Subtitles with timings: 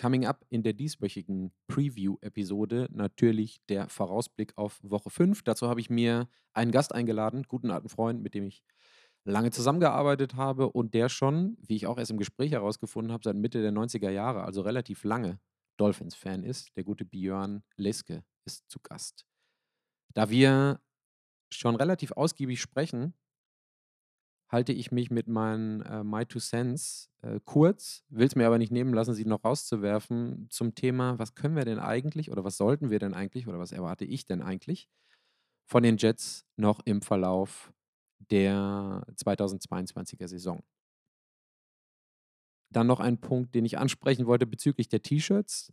[0.00, 5.42] Coming up in der dieswöchigen Preview-Episode natürlich der Vorausblick auf Woche 5.
[5.42, 8.62] Dazu habe ich mir einen Gast eingeladen, guten alten Freund, mit dem ich
[9.24, 13.34] lange zusammengearbeitet habe und der schon, wie ich auch erst im Gespräch herausgefunden habe, seit
[13.34, 15.40] Mitte der 90er Jahre, also relativ lange
[15.78, 16.76] Dolphins-Fan ist.
[16.76, 19.26] Der gute Björn Leske ist zu Gast.
[20.14, 20.80] Da wir
[21.52, 23.14] schon relativ ausgiebig sprechen,
[24.48, 28.58] halte ich mich mit meinen äh, My Two Cents äh, kurz, will es mir aber
[28.58, 32.56] nicht nehmen lassen, sie noch rauszuwerfen zum Thema, was können wir denn eigentlich oder was
[32.56, 34.88] sollten wir denn eigentlich oder was erwarte ich denn eigentlich
[35.66, 37.72] von den Jets noch im Verlauf
[38.30, 40.62] der 2022er Saison.
[42.70, 45.72] Dann noch ein Punkt, den ich ansprechen wollte bezüglich der T-Shirts.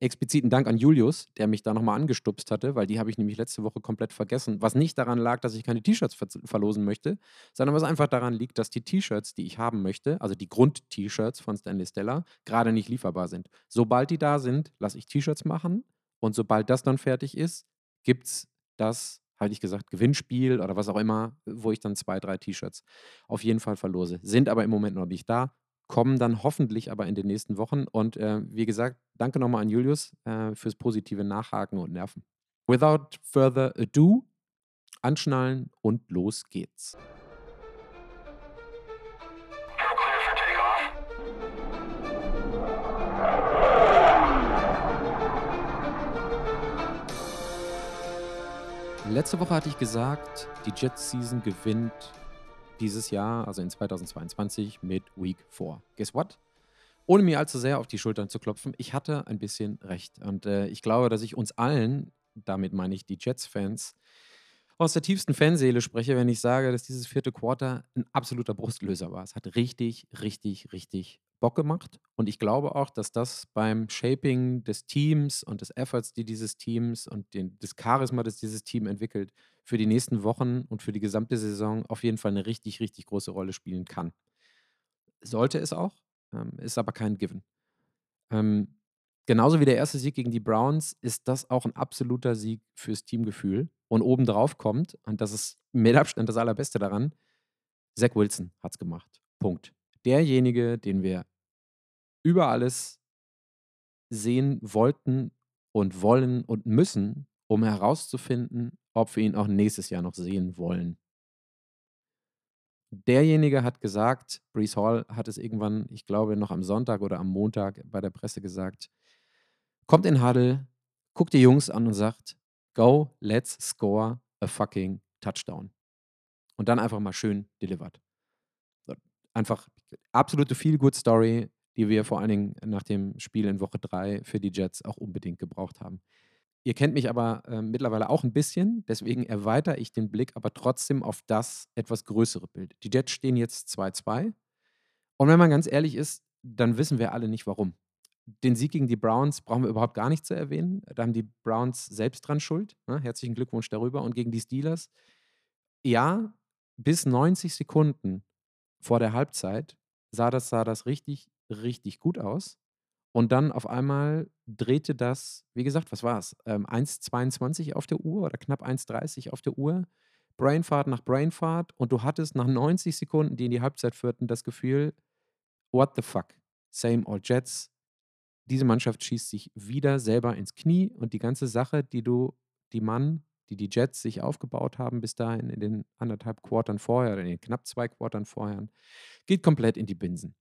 [0.00, 3.36] Expliziten Dank an Julius, der mich da nochmal angestupst hatte, weil die habe ich nämlich
[3.36, 4.60] letzte Woche komplett vergessen.
[4.60, 7.18] Was nicht daran lag, dass ich keine T-Shirts ver verlosen möchte,
[7.52, 11.40] sondern was einfach daran liegt, dass die T-Shirts, die ich haben möchte, also die Grund-T-Shirts
[11.40, 13.48] von Stanley Stella, gerade nicht lieferbar sind.
[13.68, 15.84] Sobald die da sind, lasse ich T-Shirts machen
[16.18, 17.66] und sobald das dann fertig ist,
[18.02, 22.20] gibt es das hatte ich gesagt, Gewinnspiel oder was auch immer, wo ich dann zwei,
[22.20, 22.84] drei T-Shirts
[23.28, 24.20] auf jeden Fall verlose.
[24.22, 25.52] Sind aber im Moment noch nicht da
[25.92, 27.84] kommen dann hoffentlich aber in den nächsten Wochen.
[27.84, 32.24] Und äh, wie gesagt, danke nochmal an Julius äh, fürs positive Nachhaken und Nerven.
[32.66, 34.24] Without further ado,
[35.02, 36.96] anschnallen und los geht's.
[49.10, 51.92] Letzte Woche hatte ich gesagt, die Jet-Season gewinnt
[52.82, 55.80] dieses Jahr, also in 2022, mit Week 4.
[55.96, 56.38] Guess what?
[57.06, 60.18] Ohne mir allzu sehr auf die Schultern zu klopfen, ich hatte ein bisschen recht.
[60.18, 63.94] Und äh, ich glaube, dass ich uns allen, damit meine ich die Jets-Fans,
[64.78, 69.12] aus der tiefsten Fanseele spreche, wenn ich sage, dass dieses vierte Quarter ein absoluter Brustlöser
[69.12, 69.22] war.
[69.22, 72.00] Es hat richtig, richtig, richtig Bock gemacht.
[72.16, 76.56] Und ich glaube auch, dass das beim Shaping des Teams und des Efforts, die dieses
[76.56, 79.32] Teams und den, des Charisma, das dieses Team entwickelt,
[79.64, 83.06] für die nächsten Wochen und für die gesamte Saison auf jeden Fall eine richtig, richtig
[83.06, 84.12] große Rolle spielen kann.
[85.22, 85.94] Sollte es auch,
[86.32, 87.42] ähm, ist aber kein Given.
[88.30, 88.80] Ähm,
[89.26, 93.04] genauso wie der erste Sieg gegen die Browns ist das auch ein absoluter Sieg fürs
[93.04, 93.68] Teamgefühl.
[93.88, 97.14] Und obendrauf kommt, und das ist mit Abstand das Allerbeste daran,
[97.94, 99.20] Zach Wilson hat es gemacht.
[99.38, 99.74] Punkt.
[100.04, 101.26] Derjenige, den wir
[102.24, 103.00] über alles
[104.10, 105.32] sehen wollten
[105.72, 110.98] und wollen und müssen, um herauszufinden, ob wir ihn auch nächstes Jahr noch sehen wollen.
[112.90, 117.28] Derjenige hat gesagt, Brees Hall hat es irgendwann, ich glaube, noch am Sonntag oder am
[117.28, 118.90] Montag bei der Presse gesagt,
[119.86, 120.66] kommt in Huddle,
[121.14, 122.36] guckt die Jungs an und sagt,
[122.74, 125.70] go, let's score a fucking Touchdown.
[126.56, 127.98] Und dann einfach mal schön delivered.
[129.32, 129.68] Einfach
[130.12, 134.50] absolute Feel-Good-Story, die wir vor allen Dingen nach dem Spiel in Woche 3 für die
[134.52, 136.02] Jets auch unbedingt gebraucht haben.
[136.64, 140.54] Ihr kennt mich aber äh, mittlerweile auch ein bisschen, deswegen erweitere ich den Blick aber
[140.54, 142.74] trotzdem auf das etwas größere Bild.
[142.82, 144.32] Die Jets stehen jetzt 2-2.
[145.16, 147.74] Und wenn man ganz ehrlich ist, dann wissen wir alle nicht warum.
[148.44, 150.82] Den Sieg gegen die Browns brauchen wir überhaupt gar nicht zu erwähnen.
[150.94, 152.76] Da haben die Browns selbst dran schuld.
[152.86, 153.00] Ne?
[153.00, 154.02] Herzlichen Glückwunsch darüber.
[154.02, 154.88] Und gegen die Steelers,
[155.84, 156.32] ja,
[156.76, 158.24] bis 90 Sekunden
[158.80, 159.76] vor der Halbzeit
[160.12, 162.58] sah das, sah das richtig richtig gut aus.
[163.12, 166.34] Und dann auf einmal drehte das, wie gesagt, was war es?
[166.46, 169.86] Ähm, 1,22 auf der Uhr oder knapp 1,30 auf der Uhr.
[170.38, 171.72] Brainfart nach Brainfart.
[171.76, 174.94] Und du hattest nach 90 Sekunden, die in die Halbzeit führten, das Gefühl,
[175.72, 176.28] what the fuck?
[176.70, 177.70] Same old Jets.
[178.46, 182.34] Diese Mannschaft schießt sich wieder selber ins Knie und die ganze Sache, die du,
[182.72, 187.12] die Mann, die die Jets sich aufgebaut haben bis dahin in den anderthalb Quartern vorher
[187.12, 188.66] oder in den knapp zwei Quartern vorher,
[189.26, 190.34] geht komplett in die Binsen.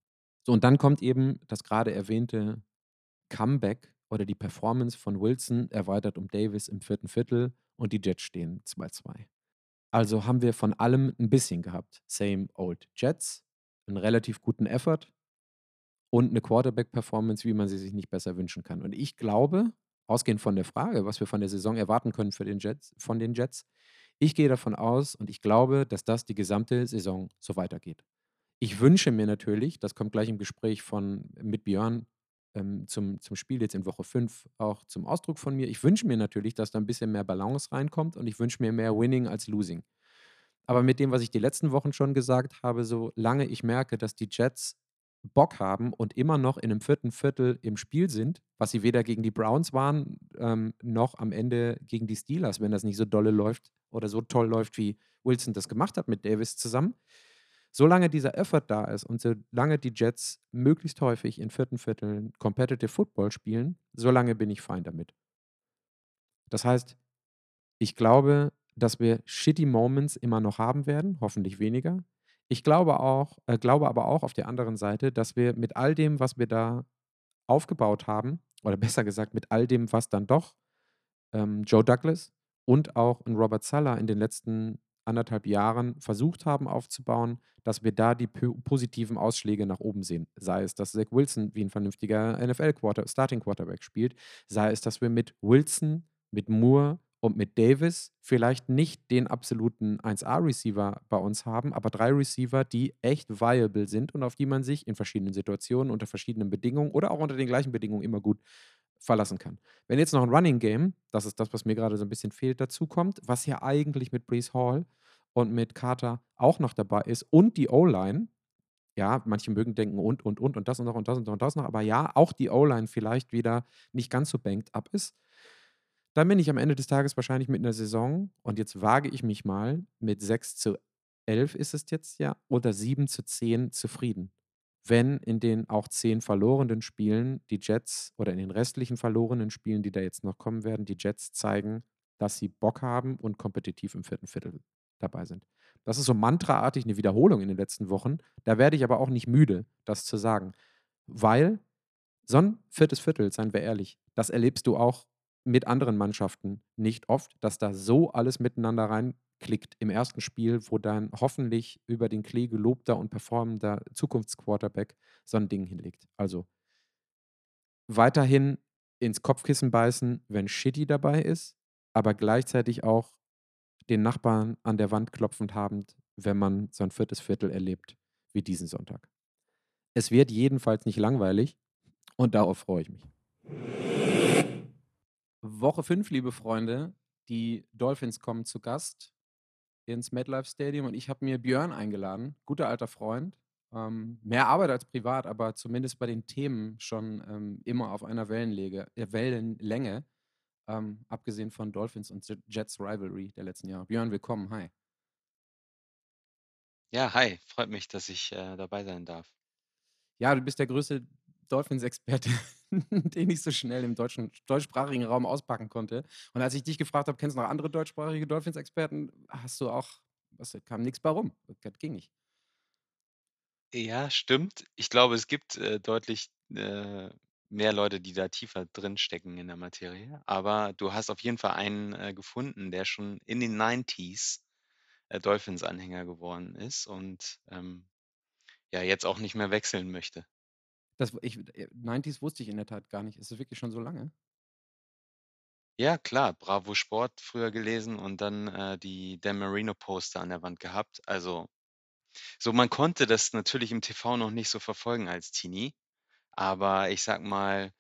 [0.44, 2.62] So, und dann kommt eben das gerade erwähnte
[3.29, 8.24] Comeback oder die Performance von Wilson erweitert um Davis im vierten Viertel und die Jets
[8.24, 9.28] stehen 2-2.
[9.91, 12.01] Also haben wir von allem ein bisschen gehabt.
[12.07, 13.44] Same old Jets,
[13.88, 15.07] einen relativ guten Effort
[16.09, 18.81] und eine Quarterback-Performance, wie man sie sich nicht besser wünschen kann.
[18.81, 19.71] Und ich glaube,
[20.07, 23.19] ausgehend von der Frage, was wir von der Saison erwarten können für den Jets, von
[23.19, 23.65] den Jets,
[24.19, 28.04] ich gehe davon aus und ich glaube, dass das die gesamte Saison so weitergeht.
[28.63, 32.06] Ich wünsche mir natürlich, das kommt gleich im Gespräch von mit Björn
[32.54, 35.68] ähm, zum, zum Spiel jetzt in Woche 5 auch zum Ausdruck von mir.
[35.68, 38.72] Ich wünsche mir natürlich, dass da ein bisschen mehr Balance reinkommt und ich wünsche mir
[38.72, 39.84] mehr Winning als Losing.
[40.68, 44.16] Aber mit dem, was ich die letzten Wochen schon gesagt habe, solange ich merke, dass
[44.16, 44.78] die Jets
[45.24, 49.04] Bock haben und immer noch in einem vierten Viertel im Spiel sind, was sie weder
[49.04, 53.06] gegen die Browns waren, ähm, noch am Ende gegen die Steelers, wenn das nicht so
[53.06, 56.96] dolle läuft oder so toll läuft, wie Wilson das gemacht hat mit Davis zusammen,
[57.71, 62.89] Solange dieser Effort da ist und solange die Jets möglichst häufig in vierten Vierteln Competitive
[62.89, 65.13] Football spielen, solange bin ich fein damit.
[66.50, 66.97] Das heißt,
[67.79, 72.03] ich glaube, dass wir shitty Moments immer noch haben werden, hoffentlich weniger.
[72.50, 75.95] Ich glaube auch äh, glaube aber auch auf der anderen Seite, dass wir mit all
[75.95, 76.85] dem, was wir da
[77.47, 80.56] aufgebaut haben oder besser gesagt mit all dem, was dann doch,
[81.33, 82.33] ähm, Joe Douglas
[82.65, 84.79] und auch Robert Saleh in den letzten
[85.12, 90.28] anderthalb Jahren versucht haben aufzubauen, dass wir da die positiven Ausschläge nach oben sehen.
[90.38, 94.16] Sei es, dass Zach Wilson wie 'n vernünftiger NFL-Quarter Starting Quarterback spielt,
[94.48, 100.00] sei es, dass wir mit Wilson, mit Moore und mit Davis vielleicht nicht den absoluten
[100.02, 104.63] 1A-Receiver bei uns haben, aber 3 Receiver, die echt viable sind und auf die man
[104.63, 108.42] sich in verschiedenen Situationen, unter verschiedenen Bedingungen oder auch unter den gleichen Bedingungen immer gut
[109.00, 109.60] verlassen kann.
[109.88, 112.31] Wenn jetzt noch 'n Running Game, das ist das, was mir grade so 'n bisschen
[112.31, 114.86] fehlt, dazukommt, was ja eigentlich mit Breece Hall
[115.33, 118.28] und mit Carter auch noch dabei ist und die O-Line
[118.98, 121.33] ja, manche mögen denken und, und, und und das und noch und das und noch
[121.33, 124.89] und das noch, aber ja, auch die O-Line vielleicht wieder nicht ganz so banked up
[124.94, 125.16] ist,
[126.13, 129.24] dann bin ich am Ende des Tages wahrscheinlich mit 'ner Saison und jetzt wage ich
[129.24, 134.31] mich mal, mit 6:11 ist es jetzt ja, oder 7:10 zufrieden.
[134.88, 139.84] Wenn in den auch 10 verlorenen Spielen die Jets oder in den restlichen verlorenen Spielen,
[139.84, 141.84] die da jetzt noch kommen werden, die Jets zeigen,
[142.19, 144.60] dass sie Bock haben und kompetitiv im vierten Viertel
[145.01, 145.45] dabei sind.
[145.86, 148.18] Das ist so mantraartig 'ne Wiederholung in den letzten Wochen.
[148.45, 150.53] Da werde ich aber auch nicht müde, das zu sagen,
[151.07, 151.59] weil
[152.27, 155.07] so 'n viertes Viertel, seien wir ehrlich, das erlebst du auch
[155.45, 160.77] mit anderen Mannschaften nicht oft, dass da so alles miteinander reinklickt im ersten Spiel, wo
[160.80, 164.95] dann hoffentlich über den Klee gelobter und performender Zukunftsquarterback
[165.25, 166.07] so 'n Ding hinlegt.
[166.18, 166.45] Also
[167.89, 168.57] weiterhin
[169.00, 171.56] ins Kopfkissen beißen, wenn Shitty dabei ist,
[171.94, 173.13] aber gleichzeitig auch
[173.91, 177.97] den Nachbarn an der Wand klopfend habend, wenn man so 'n viertes Viertel erlebt
[178.31, 179.09] wie diesen Sonntag.
[179.93, 181.57] Es wird jedenfalls nicht langweilig
[182.15, 183.03] und darauf freue ich mich.
[185.41, 186.93] Woche 5, liebe Freunde.
[187.27, 189.13] Die Dolphins kommen zu Gast
[189.85, 193.38] ins MetLife Stadium und ich habe mir Björn eingeladen, guter alter Freund.
[193.73, 198.29] Ähm, mehr Arbeit als privat, aber zumindest bei den Themen schon, ähm, immer auf einer
[198.29, 200.05] äh, Wellenlänge,
[200.68, 203.86] ähm, abgesehen von Dolphins und Jets Rivalry der letzten Jahre.
[203.86, 204.50] Björn, willkommen.
[204.52, 204.69] Hi.
[206.94, 207.38] Ja, hi.
[207.48, 209.30] Freut mich, dass ich, äh, dabei sein darf.
[210.19, 211.06] Ja, du bist der größte
[211.50, 212.30] Dolphins-Experte,
[212.92, 216.04] den ich so schnell im deutschen deutschsprachigen Raum auspacken konnte.
[216.34, 219.90] Und als ich dich gefragt habe: „Kennst du noch andere deutschsprachige Dolphins-Experten?“ Hast du auch
[220.38, 221.34] was kam nix bei rum.
[221.62, 222.10] Das ging nicht.
[223.74, 224.66] Ja, stimmt.
[224.75, 227.10] Ich glaube, es gibt, äh, deutlich, äh,
[227.51, 230.21] mehr Leute, die da tiefer drinstecken in der Materie.
[230.25, 234.44] Aber du hast auf jeden Fall einen, äh, gefunden, der schon in den 90s,
[235.09, 237.88] äh, Dolphins-Anhänger geworden ist und, ähm,
[238.74, 240.25] ja, jetzt auch nicht mehr wechseln möchte.
[240.98, 243.18] Das ich äh, 90s wusste ich in der Tat gar nicht.
[243.19, 244.12] Ist das wirklich schon so lange?
[245.80, 250.42] Ja, klar, Bravo Sport früher gelesen und dann, äh, die Dan Marino Poster an der
[250.44, 251.01] Wand gehabt.
[251.07, 251.48] Also,
[252.39, 255.74] so man konnte das natürlich im TV noch nicht so verfolgen als Teenie,
[256.33, 257.72] aber ich sage mal,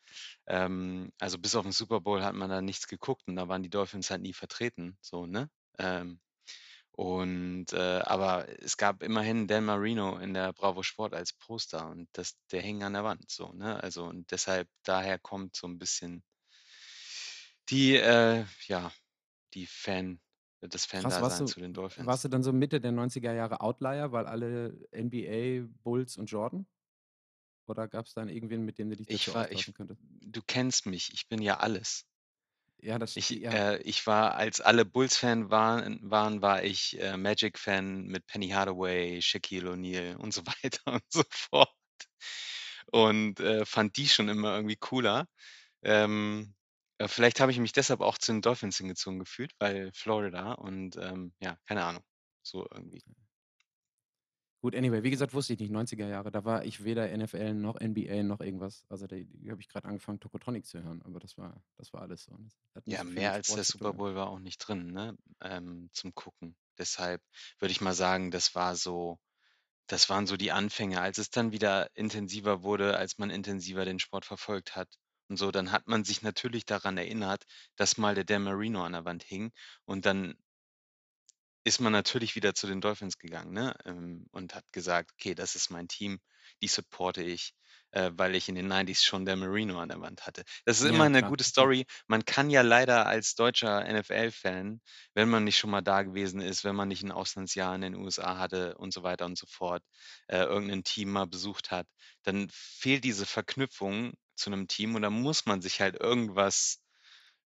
[0.47, 3.63] ähm, also bis auf 'n Super Bowl hat man da nichts geguckt und da waren
[3.63, 5.49] die Dolphins halt nie vertreten, so, ne?
[5.79, 6.21] Ähm,
[6.93, 12.09] und, äh aber es gab immerhin Dan Marino in der Bravo Sport als Poster und
[12.13, 13.81] das der hing an der Wand so, ne?
[13.83, 16.23] Also, und deshalb daher kommt so 'n bisschen
[17.69, 18.91] die, äh ja,
[19.53, 20.21] die Fan
[20.61, 22.17] das Krass, warst Fan-Dasein du zu den Dolphins.
[22.17, 26.65] warst du dann so Mitte der 90er Jahre Outlier, weil alle NBA, Bulls und Jordan?
[27.71, 30.01] Oder gab's dann irgendwen, mit dem du dich dazu Ich war ich könntest?
[30.21, 32.07] du kennst mich, ich bin ja alles.
[32.81, 33.53] Ja, das Ich ja.
[33.53, 39.21] äh, ich war als alle Bulls-Fan waren waren, war ich, äh, Magic-Fan mit Penny Hardaway,
[39.21, 41.69] Shaquille O'Neal und so weiter und so fort.
[42.91, 45.27] Und, äh, fand die schon immer irgendwie cooler.
[45.83, 46.55] Ähm,
[46.99, 50.97] äh, vielleicht habe ich mich deshalb auch zu den Dolphins hingezogen gefühlt, weil Florida und,
[50.97, 52.03] ähm, ja, keine Ahnung,
[52.43, 53.03] so irgendwie.
[54.61, 57.79] Gut, anyway, wie gesagt, wusste ich nicht, 90er Jahre, da war ich weder NFL noch
[57.81, 58.85] NBA noch irgendwas.
[58.89, 62.23] Also, da habe ich grad angefangen, Tokotronic zu hören, aber das war das war alles
[62.25, 62.37] so.
[62.85, 63.93] Ja, mehr als der Super.
[63.93, 66.55] Bowl war auch nicht drin, ne, ähm, zum Gucken.
[66.77, 67.21] Deshalb
[67.59, 69.19] würde ich mal sagen, das war so
[69.87, 71.01] das waren so die Anfänge.
[71.01, 74.89] Als es dann wieder intensiver wurde, als man intensiver den Sport verfolgt hat
[75.29, 78.93] und so, dann hat man sich natürlich daran erinnert, dass mal der Dan Marino an
[78.93, 79.51] der Wand hing
[79.85, 80.35] und dann
[81.63, 85.55] ist man natürlich wieder zu den Dolphins gegangen, ne, ähm, und hat gesagt: „Okay, das
[85.55, 86.19] ist mein Team,
[86.61, 87.53] die supporte ich.“
[87.91, 90.43] äh, weil ich in den 90s schon Dan Marino an der Wand hatte.
[90.65, 91.43] Das ist immer Ja, 'ne klar, gute.
[91.43, 91.85] Story.
[92.07, 94.81] Man kann ja leider als deutscher NFL-Fan,
[95.13, 97.95] wenn man nicht schon mal da gewesen ist, wenn man nicht 'n Auslandsjahr in den
[97.95, 99.83] USA hatte und so weiter und so fort,
[100.27, 101.87] äh, irgend 'nen Team mal besucht hat,
[102.23, 106.79] dann fehlt diese Verknüpfung zu 'nem Team und dann muss man sich halt irgendwas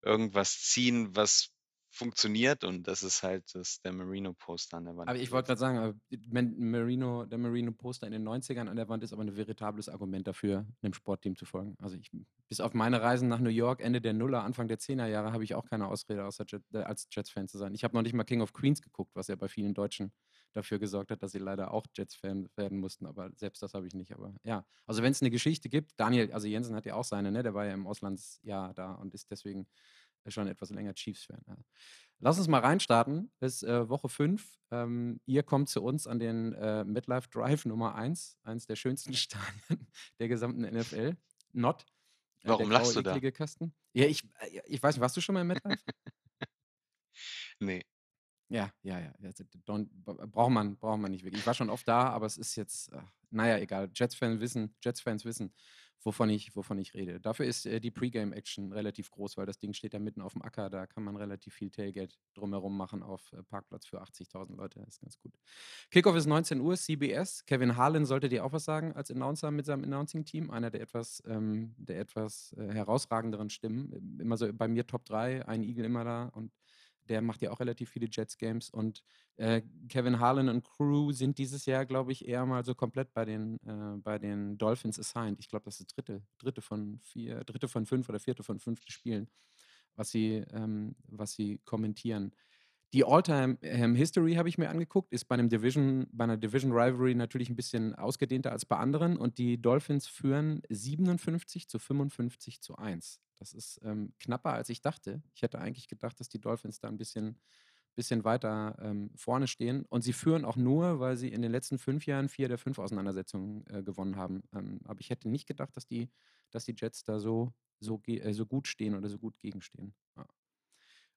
[0.03, 1.49] irgendwas ziehen, was
[1.95, 5.47] funktioniert und das ist halt das Dan Marino Poster an der Wand Aber ich wollte
[5.47, 5.77] grad sagen,
[6.11, 9.35] äh, wenn Marino Dan Marino Poster in den 90ern an der Wand ist aber 'ne
[9.37, 11.75] veritables Argument dafür, 'nem Sportteam zu folgen.
[11.79, 12.09] Also, ich
[12.49, 15.43] bis auf meine Reisen nach New York Ende der Nuller, Anfang der 10er Jahre habe
[15.43, 17.73] ich auch keine Ausrede, außer Jet äh, als Jets-Fan zu sein.
[17.75, 20.11] Ich habe noch nicht mal King of Queens geguckt, was ja bei vielen Deutschen
[20.53, 23.93] dafür gesorgt hat, dass sie leider auch Jets-Fan werden mussten, aber selbst das habe ich
[23.93, 24.11] nicht.
[24.13, 27.43] Aber ja, also, wenn's 'ne Geschichte gibt Daniel also, Jensen hat ja auch seine, ne?
[27.43, 29.67] Der war ja im Auslandsjahr da und ist deswegen
[30.31, 31.57] schon etwas länger Chiefs-Fan, ja.
[32.19, 33.31] Lass uns mal reinstarten.
[33.41, 34.59] Ist, äh, Woche 5.
[34.71, 39.13] Ähm, ihr kommt zu uns an den, äh, MetLife Drive Nummer 1, eins der schönsten
[39.13, 39.87] Stadien
[40.19, 41.17] der gesamten NFL.
[41.51, 41.85] Not,
[42.43, 43.19] äh, Warum lachst du da?
[43.31, 43.73] Kasten.
[43.93, 45.83] Ja, ich äh, ich weiß nicht, warst du schon mal im MetLife?
[47.59, 47.81] Ne.
[48.49, 49.13] Ja, ja, ja,
[49.65, 51.39] don't braucht man braucht man nicht wirklich.
[51.39, 53.89] Ich war schon oft da, aber es ist jetzt, ach, na ja, egal.
[53.95, 55.53] Jets-Fan wissen Jets-Fans wissen,
[56.03, 57.19] wovon ich wovon ich rede.
[57.19, 60.69] Dafür ist, äh, die Pre-Game-Action relativ groß, weil das Ding steht da mitten aufm Acker,
[60.69, 65.01] da kann man relativ viel Tailgate drumherum machen auf, äh, Parkplatz für 80.000 Leute, ist
[65.01, 65.33] ganz gut.
[65.91, 67.45] Kickoff ist 19:00, CBS.
[67.45, 71.23] Kevin Harlan sollte dir auch was sagen als Announcer mit seinem Announcing-Team, einer der etwas
[71.27, 74.19] ähm, der etwas, äh, herausragenderen Stimmen.
[74.19, 76.51] Immer so bei mir Top 3, ein Igel immer da und
[77.09, 79.03] der macht ja auch relativ viele Jets-Games und,
[79.37, 83.25] äh, Kevin Harlan und Crew sind dieses Jahr, glaube ich, eher mal so komplett bei
[83.25, 85.39] den äh, bei den Dolphins assigned.
[85.39, 86.21] Ich glaube, das ist 3.
[86.39, 86.61] 3.
[86.61, 87.67] von 4 3.
[87.67, 88.43] von 5 oder 4.
[88.43, 89.29] von 5 Spielen,
[89.95, 92.31] was sie ähm, was sie kommentieren.
[92.93, 93.95] Die All-Time, ähm,
[94.37, 97.95] habe ich mir angeguckt, ist bei 'nem Division bei 'ner Division Rivalry natürlich 'n bisschen
[97.95, 103.17] ausgedehnter als bei anderen und die Dolphins führen 57:55:1.
[103.39, 105.21] Das ist, ähm, knapper, als ich dachte.
[105.33, 107.39] Ich hätte eigentlich gedacht, dass die Dolphins da 'n bisschen
[107.95, 111.79] bisschen weiter, ähm, vorne stehen und sie führen auch nur, weil sie in den letzten
[111.79, 114.43] 5 Jahren 4 der 5 Auseinandersetzungen, äh, gewonnen haben.
[114.53, 116.11] Ähm, aber ich hätte nicht gedacht, dass die
[116.51, 120.25] dass die Jets da so so äh, so gut stehen oder so gut gegenstehen, ja.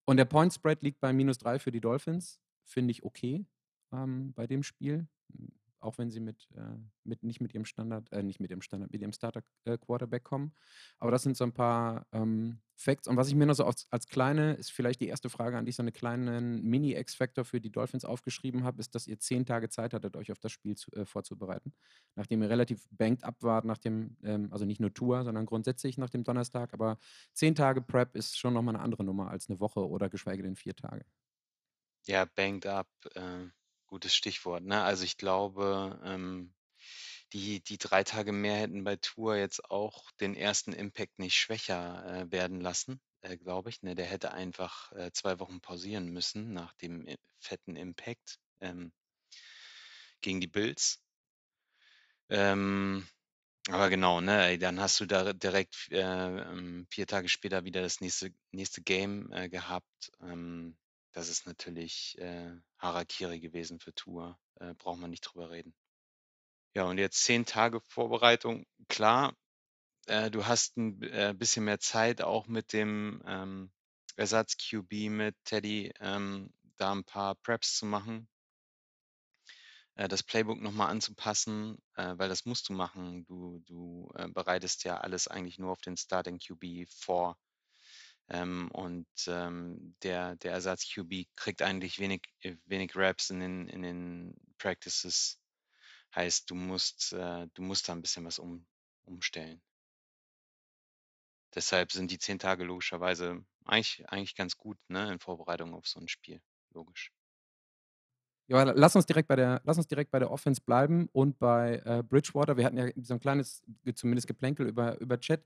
[0.04, 2.40] Und der Point Spread liegt bei -3 für die Dolphins.
[2.64, 3.46] Finde ich okay,
[3.92, 5.48] ähm, bei dem Spiel, hm,
[5.80, 8.92] auch wenn sie mit äh, mit nicht mit ihrem Standard äh, nicht mit ihrem Standard,
[8.92, 10.54] mit ihrem Starter äh, Quarterback kommen.
[10.98, 13.08] Aber das sind so 'n paar, ähm, Facts.
[13.08, 15.66] Und was ich mir noch so als als kleine ist vielleicht die erste Frage an
[15.66, 19.68] dich, so 'ne kleinen Mini-X-Factor für die Dolphins aufgeschrieben habe, ist, dass ihr 10 Tage
[19.68, 21.72] Zeit hattet, euch auf das Spiel zu äh, vorzubereiten.
[22.16, 25.98] Nachdem ihr relativ banged up wart nach dem ähm, also, nicht nur Tour, sondern grundsätzlich
[25.98, 26.98] nach dem Donnerstag, aber
[27.34, 30.42] 10 Tage Prep ist schon noch mal 'ne andere Nummer als 'ne Woche oder geschweige
[30.44, 31.04] denn 4 Tage.
[32.06, 33.46] Ja, banged up, äh,
[33.88, 34.82] gutes Stichwort, ne?
[34.84, 36.54] Also, ich glaube, ähm,
[37.34, 40.72] die die 3 Tage mehr hätten bei Tour jetzt auch den 1.
[40.74, 43.94] Impact nicht schwächer, äh, werden lassen, äh, glaube ich, ne?
[43.96, 48.92] Der hätte einfach, äh, 2 Wochen pausieren müssen nach dem i fetten Impact, ähm
[50.24, 50.98] gegen die Bills.
[52.30, 53.06] Ähm,
[53.68, 58.00] aber genau, ne, dann hast du da direkt äh, ähm, 4 Tage später wieder das
[58.00, 60.12] nächste nächste Game, äh, gehabt.
[60.22, 60.76] Ähm,
[61.12, 65.74] das ist natürlich, äh, Harakiri gewesen für Tour, äh, braucht man nicht drüber reden.
[66.76, 68.64] Ja, und jetzt 10 Tage Vorbereitung.
[68.88, 69.34] Klar,
[70.06, 73.72] äh, du hast 'n b äh, bisschen mehr Zeit auch mit dem, ähm,
[74.16, 78.28] Ersatz-QB mit Teddy, ähm, da 'n paar Preps zu machen.
[79.96, 83.24] Äh, das Playbook noch mal anzupassen, äh, weil das musst du machen.
[83.24, 87.36] Du du, äh, bereitest ja alles eigentlich nur auf den Starting QB vor.
[88.30, 93.82] Ähm, und, ähm, der der Ersatz-QB kriegt eigentlich wenig äh, wenig Reps in den in
[93.82, 95.40] den Practices.
[96.14, 98.66] Heißt, du musst äh, du musst da 'n bisschen was um
[99.06, 99.60] umstellen.
[101.54, 105.98] Deshalb sind die 10 Tage logischerweise eigentlich eigentlich ganz gut, ne, in Vorbereitung auf so
[106.00, 107.10] 'n Spiel, logisch.
[108.50, 111.82] Ja, lass uns direkt bei der lass uns direkt bei der Offense bleiben und bei,
[111.84, 112.56] äh, Bridgewater.
[112.56, 113.62] Wir hatten ja so 'n kleines
[113.94, 115.44] zumindest Geplänkel über über Chat.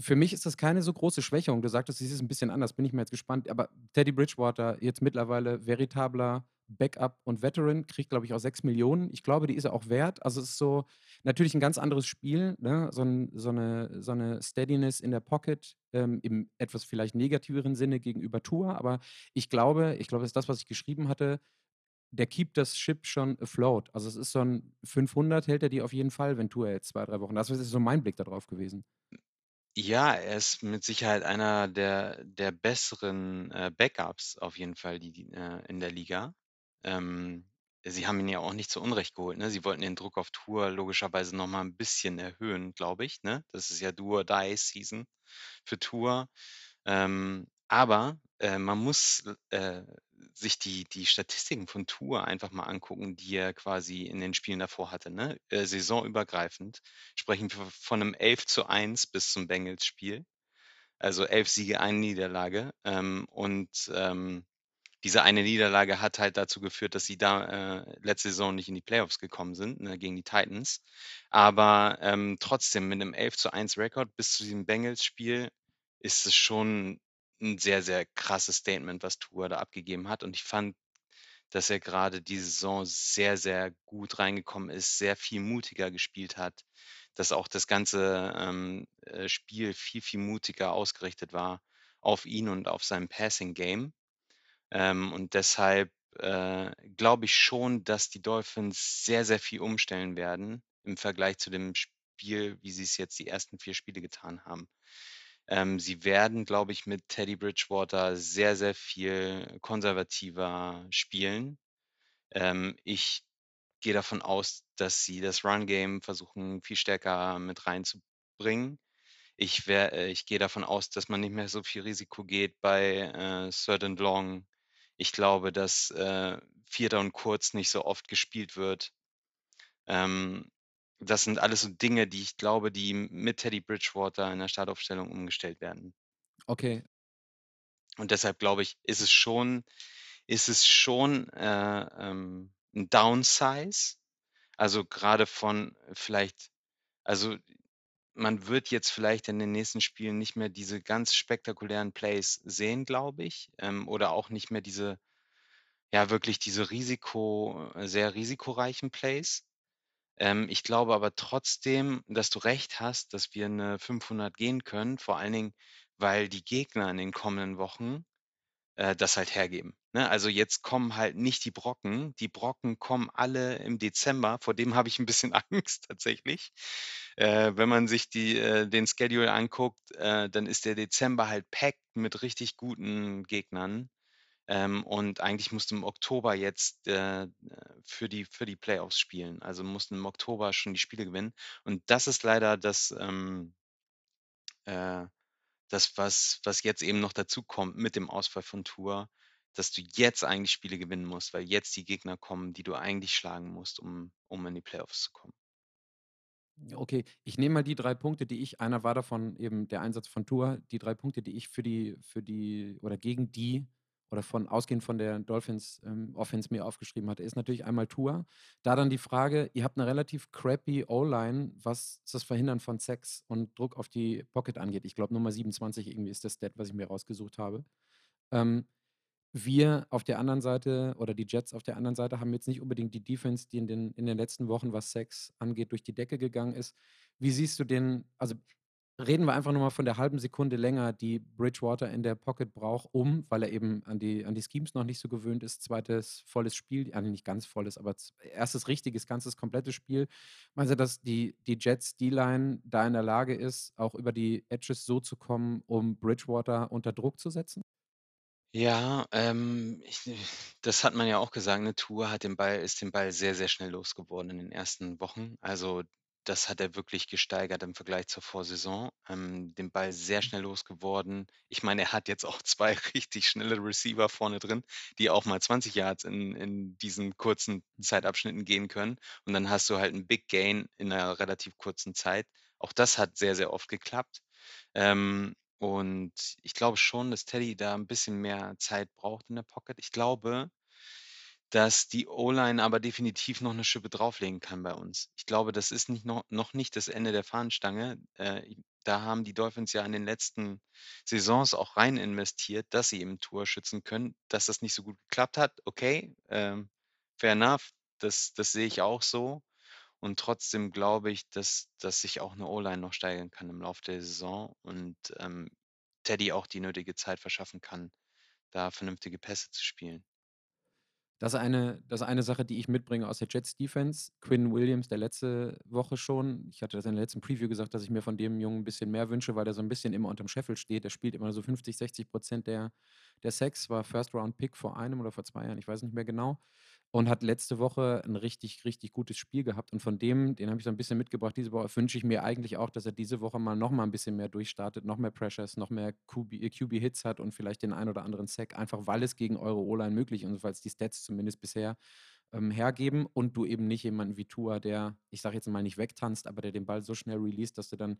[0.00, 1.60] Für mich ist das keine so große Schwächung.
[1.60, 3.50] Du sagtest, es ist 'n bisschen anders, bin ich mal jetzt gespannt.
[3.50, 9.10] Aber Teddy Bridgewater, jetzt mittlerweile veritabler Backup und Veteran, kriegt, glaube ich, auch 6.000.000.
[9.12, 10.24] Ich glaube, die ist er auch wert.
[10.24, 10.86] Also, es ist so
[11.22, 12.88] natürlich 'n ganz anderes Spiel, ne?
[12.92, 17.74] So 'n so 'ne so 'ne Steadiness in der Pocket, ähm, im etwas vielleicht negativeren
[17.74, 18.76] Sinne gegenüber Tour.
[18.78, 19.00] Aber
[19.34, 21.40] ich glaube ich glaube, das ist das, was ich geschrieben hatte,
[22.12, 23.90] der keept das Ship schon afloat.
[23.94, 26.88] Also, es ist so 'n 500 hält er die auf jeden Fall, wenn Tour jetzt
[26.90, 28.84] 2, 3 Wochen das ist so mein Blick da drauf gewesen.
[29.82, 35.10] Ja, er ist mit Sicherheit einer der der besseren, äh, Backups auf jeden Fall, die
[35.10, 36.34] die äh, in der Liga.
[36.84, 37.46] Ähm
[37.82, 39.48] sie haben ihn ja auch nicht zu Unrecht geholt, ne?
[39.50, 43.42] Sie wollten den Druck auf Tour logischerweise noch mal 'n bisschen erhöhen, glaube ich, ne?
[43.52, 45.06] Das ist ja Do or Die Season
[45.64, 46.28] für Tour.
[46.86, 49.82] Ähm, aber, äh, man muss, äh,
[50.34, 54.58] sich die die Statistiken von Tour einfach mal angucken, die er quasi in den Spielen
[54.60, 55.38] davor hatte, ne?
[55.50, 56.80] Äh, saisonübergreifend
[57.16, 60.24] sprechen wir von 'nem 11:1 bis zum Bengals-Spiel.
[60.98, 62.72] Also 11 Siege, 1 Niederlage.
[62.84, 64.46] Ähm, und, ähm,
[65.04, 68.74] diese eine Niederlage hat halt dazu geführt, dass sie da, äh, letzte Saison nicht in
[68.76, 70.82] die Playoffs gekommen sind, ne, gegen die Titans.
[71.30, 75.50] Aber, ähm, trotzdem mit 'nem 11:1 Rekord bis zu diesem Bengals-Spiel
[76.00, 77.00] ist es schon
[77.40, 80.22] 'n sehr, sehr krasses Statement, was Tour da abgegeben hat.
[80.24, 80.76] Und ich fand,
[81.50, 86.62] dass er grade die Saison sehr, sehr gut reingekommen ist, sehr viel mutiger gespielt hat,
[87.14, 91.60] dass auch das ganze, ähm, äh, Spiel viel, viel mutiger ausgerichtet war
[92.00, 93.92] auf ihn und auf sein Passing Game.
[94.72, 100.62] Ähm, und deshalb, äh, glaube ich schon, dass die Dolphins sehr, sehr viel umstellen werden
[100.84, 104.68] im Vergleich zu dem Spiel, wie sie's jetzt die ersten 4 Spiele getan haben.
[105.50, 111.58] Ähm, sie werden, glaube ich, mit Teddy Bridgewater sehr, sehr viel konservativer spielen.
[112.32, 113.24] Ähm, ich
[113.80, 118.78] gehe davon aus, dass sie das Run-Game versuchen, viel stärker mit reinzubringen.
[119.36, 122.96] Ich äh, ich gehe davon aus, dass man nicht mehr so viel Risiko geht bei,
[122.98, 124.46] äh, Third and Long.
[124.98, 126.38] Ich glaube, dass, äh,
[126.70, 127.00] 4.
[127.00, 128.92] und kurz nicht so oft gespielt wird.
[129.86, 130.50] Ähm,
[131.00, 135.10] das sind alles so Dinge, die ich glaube, die mit Teddy Bridgewater in der Startaufstellung
[135.10, 135.94] umgestellt werden.
[136.48, 136.82] Okay.
[137.98, 139.64] Und deshalb glaube ich, ist es schon
[140.26, 143.96] ist es schon, äh, ähm, 'n Downsize.
[144.58, 146.50] Also, grade von vielleicht
[147.04, 147.36] also,
[148.14, 152.84] man wird jetzt vielleicht in den nächsten Spielen nicht mehr diese ganz spektakulären Plays sehen,
[152.86, 154.98] glaube ich, ähm, oder auch nicht mehr diese
[155.92, 159.44] ja, wirklich diese Risiko äh, sehr risikoreichen Plays.
[160.20, 164.98] Ähm, ich glaube aber trotzdem, dass du recht hast, dass wir 'ne 500 gehen können,
[164.98, 165.54] vor allen Dingen,
[165.98, 168.04] weil die Gegner in den kommenden Wochen,
[168.76, 170.08] äh, das halt hergeben, ne?
[170.10, 172.14] Also, jetzt kommen halt nicht die Brocken.
[172.16, 176.52] Die Brocken kommen alle im Dezember, vor dem habe ich 'n bisschen Angst tatsächlich.
[177.16, 181.50] Äh, wenn man sich die äh, den Schedule anguckt, äh, dann ist der Dezember halt
[181.50, 183.90] packed mit richtig guten Gegnern.
[184.50, 187.28] Ähm, und eigentlich musst du im Oktober jetzt, äh,
[187.86, 189.42] für die für die Playoffs spielen.
[189.42, 191.34] Also, musst im Oktober schon die Spiele gewinnen.
[191.64, 193.54] Und das ist leider das, ähm
[194.64, 195.06] äh,
[195.70, 199.10] das, was was jetzt eben noch dazukommt mit dem Ausfall von Tour,
[199.54, 203.14] dass du jetzt eigentlich Spiele gewinnen musst, weil jetzt die Gegner kommen, die du eigentlich
[203.14, 205.34] schlagen musst, um um in die Playoffs zu kommen.
[206.74, 210.08] Okay, ich nehme mal die 3 Punkte, die ich einer war davon eben der Einsatz
[210.08, 213.66] von Tour, die 3 Punkte, die ich für die für die oder gegen die
[214.10, 218.26] oder von ausgehend von der Dolphins, ähm, Offense mir aufgeschrieben hatte, ist natürlich einmal Tour.
[218.62, 223.24] Da dann die Frage, ihr habt 'ne relativ crappy O-Line, was das Verhindern von Sacks
[223.28, 224.84] und Druck auf die Pocket angeht.
[224.84, 227.64] Ich glaube, Nummer 27 irgendwie ist das Stat, was ich mir rausgesucht habe.
[228.32, 228.66] Ähm,
[229.32, 232.60] wir auf der anderen Seite oder die Jets auf der anderen Seite haben jetzt nicht
[232.62, 235.94] unbedingt die Defense, die in den in den letzten Wochen, was Sacks angeht, durch die
[235.94, 236.76] Decke gegangen ist.
[237.18, 238.36] Wie siehst du den also,
[239.00, 242.52] reden wir einfach nur mal von der halben Sekunde länger, die Bridgewater in der Pocket
[242.52, 245.62] braucht, um weil er eben an die an die Schemes noch nicht so gewöhnt ist,
[245.62, 246.02] 2.
[246.26, 247.94] volles Spiel ne, nicht ganz volles, aber
[248.34, 248.68] 1.
[248.68, 250.06] richtiges, ganzes, komplettes Spiel.
[250.54, 254.44] Meinst du, dass die die Jets D-Line da in der Lage ist, auch über die
[254.48, 257.62] Edges so zu kommen, um Bridgewater unter Druck zu setzen?
[258.52, 260.10] Ja, ähm, ich
[260.60, 261.74] das hat man ja auch gesagt, ne?
[261.76, 265.36] Tour hat den Ball ist den Ball sehr, sehr schnell losgeworden in den ersten Wochen.
[265.40, 265.82] Also,
[266.24, 268.90] das hat er wirklich gesteigert im Vergleich zur Vorsaison.
[269.08, 271.26] Ähm, den Ball sehr schnell losgeworden.
[271.48, 274.62] Ich meine, er hat jetzt auch 2 richtig schnelle Receiver vorne drin,
[274.98, 278.96] die auch mal 20 Yards in in diesen kurzen Zeitabschnitten gehen können.
[279.24, 282.26] Und dann hast du halt 'n Big Gain in 'ner relativ kurzen Zeit.
[282.58, 284.20] Auch das hat sehr, sehr oft geklappt.
[284.74, 289.42] Ähm, und ich glaube schon, dass Teddy da 'n bisschen mehr Zeit braucht in der
[289.44, 289.78] Pocket.
[289.78, 290.50] Ich glaube,
[291.50, 295.10] dass die O-Line aber definitiv noch 'ne Schippe drauflegen kann bei uns.
[295.16, 297.98] Ich glaube, das ist nicht no noch nicht das Ende der Fahnenstange.
[298.14, 298.42] Äh,
[298.84, 300.60] da haben die Dolphins ja in den letzten
[301.04, 304.14] Saisons auch rein investiert, dass sie eben Tour schützen können.
[304.28, 306.70] Dass das nicht so gut geklappt hat, okay, ähm,
[307.18, 307.70] fair enough.
[307.98, 309.42] Das das sehe ich auch so.
[310.00, 313.82] Und trotzdem glaube ich, dass dass sich auch 'ne O-Line noch steigern kann im Laufe
[313.86, 315.50] der Saison und, ähm,
[316.04, 317.92] Teddy auch die nötige Zeit verschaffen kann,
[318.52, 320.04] da vernünftige Pässe zu spielen.
[321.22, 324.96] Das eine das eine Sache, die ich mitbringe aus der Jets Defense, Quinnen Williams, der
[324.96, 328.16] letzte Woche schon ich hatte das in der letzten Preview gesagt, dass ich mir von
[328.16, 330.82] dem Jungen 'n bisschen mehr wünsche, weil der so 'n bisschen immer unterm Scheffel steht.
[330.84, 332.72] Der spielt immer so 50, 60 % der
[333.22, 335.92] der Sacks, war First Round Pick vor einem oder vor 2 Jahren, ich weiß nicht
[335.94, 336.40] mehr genau.
[336.92, 339.72] Und hat letzte Woche 'n richtig, richtig gutes Spiel gehabt.
[339.72, 342.24] Und von dem den habe ich so 'n bisschen mitgebracht diese Woche, wünsche ich mir
[342.24, 345.10] eigentlich auch, dass er diese Woche mal noch mal 'n bisschen mehr durchstartet, noch mehr
[345.12, 348.86] Pressures, noch mehr QB äh, QB-Hits hat und vielleicht den einen oder anderen Sack, einfach
[348.86, 351.76] weil es gegen eure O-Line möglich ist weil's die Stats zumindest bisher,
[352.32, 355.78] ähm, hergeben und du eben nicht jemanden wie Tua, der, ich sage jetzt mal, nicht
[355.78, 357.98] wegtanzt, aber der den Ball so schnell released, dass du dann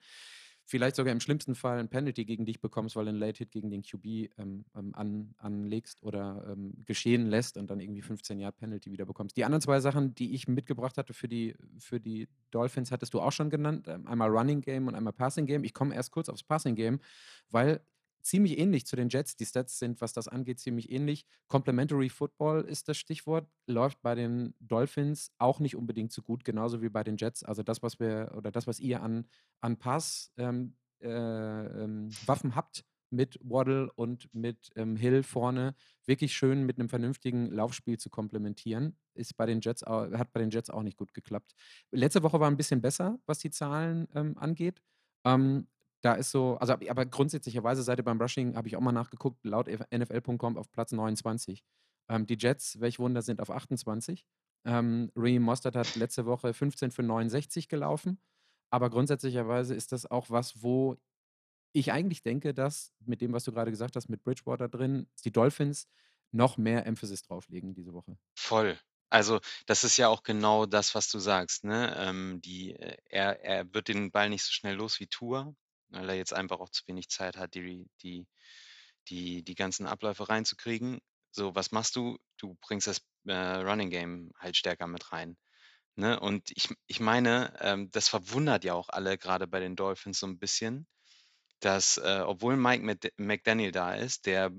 [0.66, 3.50] vielleicht sogar im schlimmsten Fall 'n Penalty gegen dich bekommst, weil du 'n Late Hit
[3.52, 8.38] gegen den QB, ähm, ähm, an anlegst oder, ähm, geschehen lässt und dann irgendwie 15
[8.40, 9.36] Yard Penalty wieder bekommst.
[9.36, 13.20] Die anderen 2 Sachen, die ich mitgebracht hatte für die für die Dolphins, hattest du
[13.20, 15.64] auch schon genannt, ähm, einmal Running Game und einmal Passing Game.
[15.64, 17.00] Ich komme erst kurz aufs Passing Game,
[17.50, 17.80] weil
[18.22, 19.36] ziemlich ähnlich zu den Jets.
[19.36, 21.24] Die Stats sind, was das angeht, ziemlich ähnlich.
[21.48, 26.82] Complementary Football ist das Stichwort, läuft bei den Dolphins auch nicht unbedingt so gut, genauso
[26.82, 27.42] wie bei den Jets.
[27.44, 29.26] Also das, was wir oder das, was ihr an
[29.60, 35.74] an Pass ähm, äh, ähm, Waffen habt mit Waddle und mit, ähm, Hill vorne,
[36.06, 40.40] wirklich schön mit 'nem vernünftigen Laufspiel zu komplementieren, ist bei den Jets au hat bei
[40.40, 41.54] den Jets auch nicht gut geklappt.
[41.90, 44.80] Letzte Woche war 'n bisschen besser, was die Zahlen, ähm, angeht.
[45.26, 45.66] Ähm,
[46.02, 49.44] da ist so also, aber grundsätzlicherweise seid ihr beim Rushing habe ich auch mal nachgeguckt,
[49.44, 51.64] laut NFL.com auf Platz 29.
[52.08, 54.24] Ähm, die Jets, welch Wunder, sind auf 28.
[54.64, 58.20] Ähm, Raheem Mostert hat letzte Woche 15 für 69 gelaufen,
[58.70, 60.98] aber grundsätzlicherweise ist das auch was, wo
[61.72, 65.32] ich eigentlich denke, dass mit dem, was du grade gesagt hast, mit Bridgewater drin, die
[65.32, 65.88] Dolphins
[66.32, 68.18] noch mehr Emphasis drauf legen diese Woche.
[68.34, 68.78] Voll.
[69.08, 71.96] Also, das ist ja auch genau das, was du sagst, ne?
[71.98, 75.52] Ähm, die äh, er er wird den Ball nicht so schnell los wie Tua,
[75.90, 78.26] weil er jetzt einfach auch zu wenig Zeit hat, die die
[79.08, 81.00] die die ganzen Abläufe reinzukriegen.
[81.32, 82.18] So, was machst du?
[82.38, 85.36] Du bringst das, äh, Running Game halt stärker mit rein,
[85.96, 86.20] ne?
[86.20, 90.26] Und ich ich meine, ähm, das verwundert ja auch alle grade bei den Dolphins so
[90.28, 90.86] 'n bisschen,
[91.60, 94.50] dass, äh, obwohl Mike Mc McDaniel da ist, der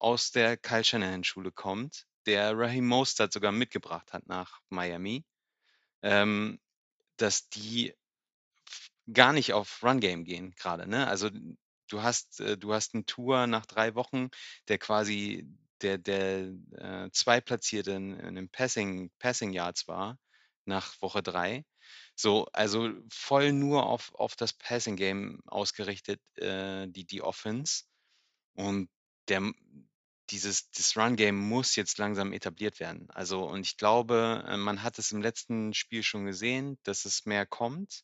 [0.00, 5.24] aus der Kyle Shanahan-Schule kommt, der Raheem Mostert sogar mitgebracht hat nach Miami,
[6.02, 6.60] ähm,
[7.18, 7.94] dass die
[9.12, 11.06] gar nicht auf Run Game gehen grade, ne?
[11.08, 11.30] Also,
[11.88, 14.28] du hast äh, du hast 'n Tua nach 3 Wochen,
[14.68, 15.48] der quasi
[15.82, 20.18] der der, äh, Zweitplatzierte in in den Passing Passing Yards war
[20.66, 21.64] nach Woche 3.
[22.16, 27.84] So, also, voll nur auf auf das Passing Game ausgerichtet, äh, die die Offense.
[28.54, 28.90] Und
[29.28, 29.52] der
[30.30, 33.08] dieses das Run Game muss jetzt langsam etabliert werden.
[33.10, 37.24] Also, und ich glaube, äh, man hat es im letzten Spiel schon gesehen, dass es
[37.26, 38.02] mehr kommt.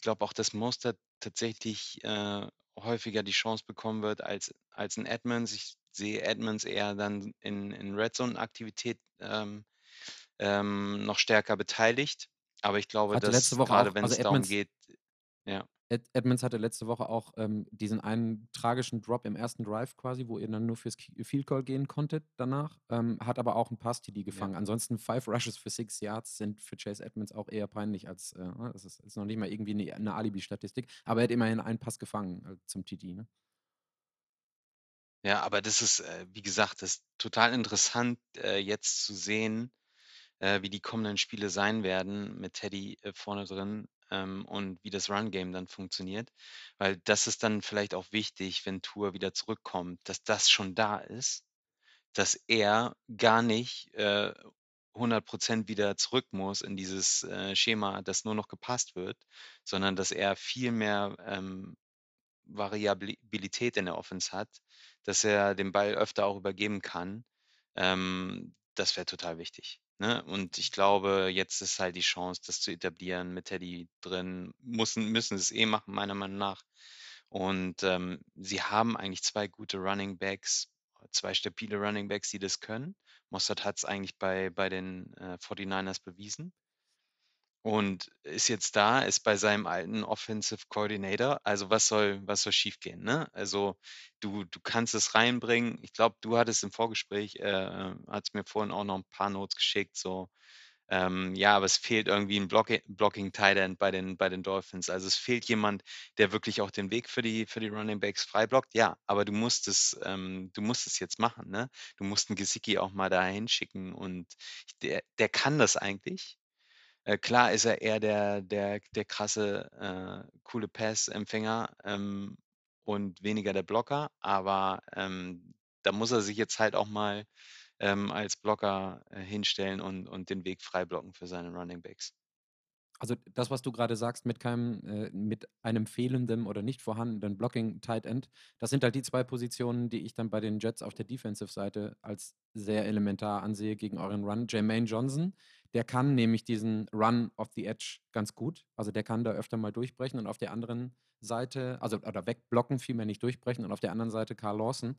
[0.00, 2.46] Ich glaube auch, dass Mostert tatsächlich, äh,
[2.78, 5.52] häufiger die Chance bekommen wird als als 'n Edmonds.
[5.52, 9.66] Ich sehe Edmonds eher dann in in Red-Zone-Aktivität, ähm,
[10.38, 12.28] ähm, noch stärker beteiligt.
[12.62, 14.70] Aber ich glaube, Hatte letzte dass Woche grade auch also, wenn's darum Edmonds geht
[15.46, 15.66] ja.
[15.92, 19.64] Ed Edmonds hatte letzte Woche auch, ähm, diesen einen tragischen Drop im 1.
[19.64, 23.56] Drive quasi, wo ihr dann nur fürs Field Goal gehen konntet danach, ähm, hat aber
[23.56, 24.46] auch 'n Pass-TD Ja.
[24.46, 24.54] gefangen.
[24.54, 28.38] Ansonsten 5 Rushes für 6 Yards sind für Chase Edmonds auch eher peinlich als, äh,
[28.44, 31.58] ne, das ist ist noch nicht mal irgendwie 'ne 'ne Alibi-Statistik, aber er hat immerhin
[31.58, 33.26] einen Pass gefangen, äh, zum TD, ne?
[35.24, 39.70] Ja, aber das ist, äh, wie gesagt, das ist total interessant, äh, jetzt zu sehen,
[40.40, 44.90] äh, wie die kommenden Spiele sein werden mit Teddy, äh, vorne drin, ähm, und wie
[44.90, 46.30] das Run Game dann funktioniert.
[46.78, 50.98] Weil das ist dann vielleicht auch wichtig, wenn Tua wieder zurückkommt, dass das schon da
[50.98, 51.44] ist,
[52.14, 54.32] dass er gar nicht, äh,
[54.94, 59.16] 100 % wieder zurück muss in dieses, äh, Schema, das nur noch gepasst wird,
[59.64, 61.76] sondern dass er viel mehr, ähm,
[62.44, 64.48] Variabili Bilität in der Offense hat,
[65.04, 67.24] dass er den Ball öfter auch übergeben kann.
[67.76, 70.24] Ähm, das wäre total wichtig, ne?
[70.24, 74.52] Und ich glaube, jetzt ist halt die Chance, das zu etablieren mit Teddy drin.
[74.62, 76.62] Mussen müssen sie's eh machen, meiner Meinung nach.
[77.28, 80.68] Und, ähm, sie haben eigentlich 2 gute Running Backs,
[81.12, 82.96] 2 stabile Running Backs, die das können.
[83.30, 86.52] Mostert hat's eigentlich bei bei den, äh, 49ers bewiesen
[87.62, 91.40] und ist jetzt da, ist bei seinem alten Offensive Coordinator.
[91.44, 93.28] Also, was soll was soll schiefgehen, ne?
[93.34, 93.76] Also,
[94.20, 95.78] du du kannst es reinbringen.
[95.82, 99.56] Ich glaube, du hattest im Vorgespräch, äh, hattest mir vorhin auch noch 'n paar Notes
[99.56, 100.28] geschickt, so,
[100.90, 104.42] ähm, ja, aber es fehlt irgendwie 'n Blocki Blocking Tight End bei den bei den
[104.42, 104.90] Dolphins.
[104.90, 105.82] Also, es fehlt jemand,
[106.18, 108.74] der wirklich auch den Weg für die für die Running Backs frei blockt.
[108.74, 111.70] Ja, aber du musst es ähm, du musst es jetzt machen, ne?
[111.98, 114.26] Du musst 'n Gesicki auch mal da hinschicken und
[114.82, 116.36] der der kann das eigentlich.
[117.10, 122.36] Äh, klar ist er eher der der der krasse, äh, coole Pass-Empfänger, ähm,
[122.84, 127.24] und weniger der Blocker, aber, ähm, da muss er sich jetzt halt auch mal,
[127.80, 132.12] ähm, als Blocker, äh, hinstellen und und den Weg frei blocken für seine Running Backs.
[133.02, 137.38] Also, das, was du grade sagst mit keinem äh, mit einem fehlenden oder nicht vorhandenen
[137.38, 140.82] Blocking Tight End, das sind halt die 2 Positionen, die ich dann bei den Jets
[140.82, 144.46] auf der Defensive-Seite als sehr elementar ansehe gegen euren Run.
[144.50, 145.34] Jermaine Johnson,
[145.74, 148.66] der kann nämlich diesen Run off the Edge ganz gut.
[148.76, 152.78] Also, der kann da öfter mal durchbrechen und auf der anderen Seite also, oder wegblocken,
[152.78, 154.96] vielmehr nicht durchbrechen und auf der anderen Seite Carl Lawson,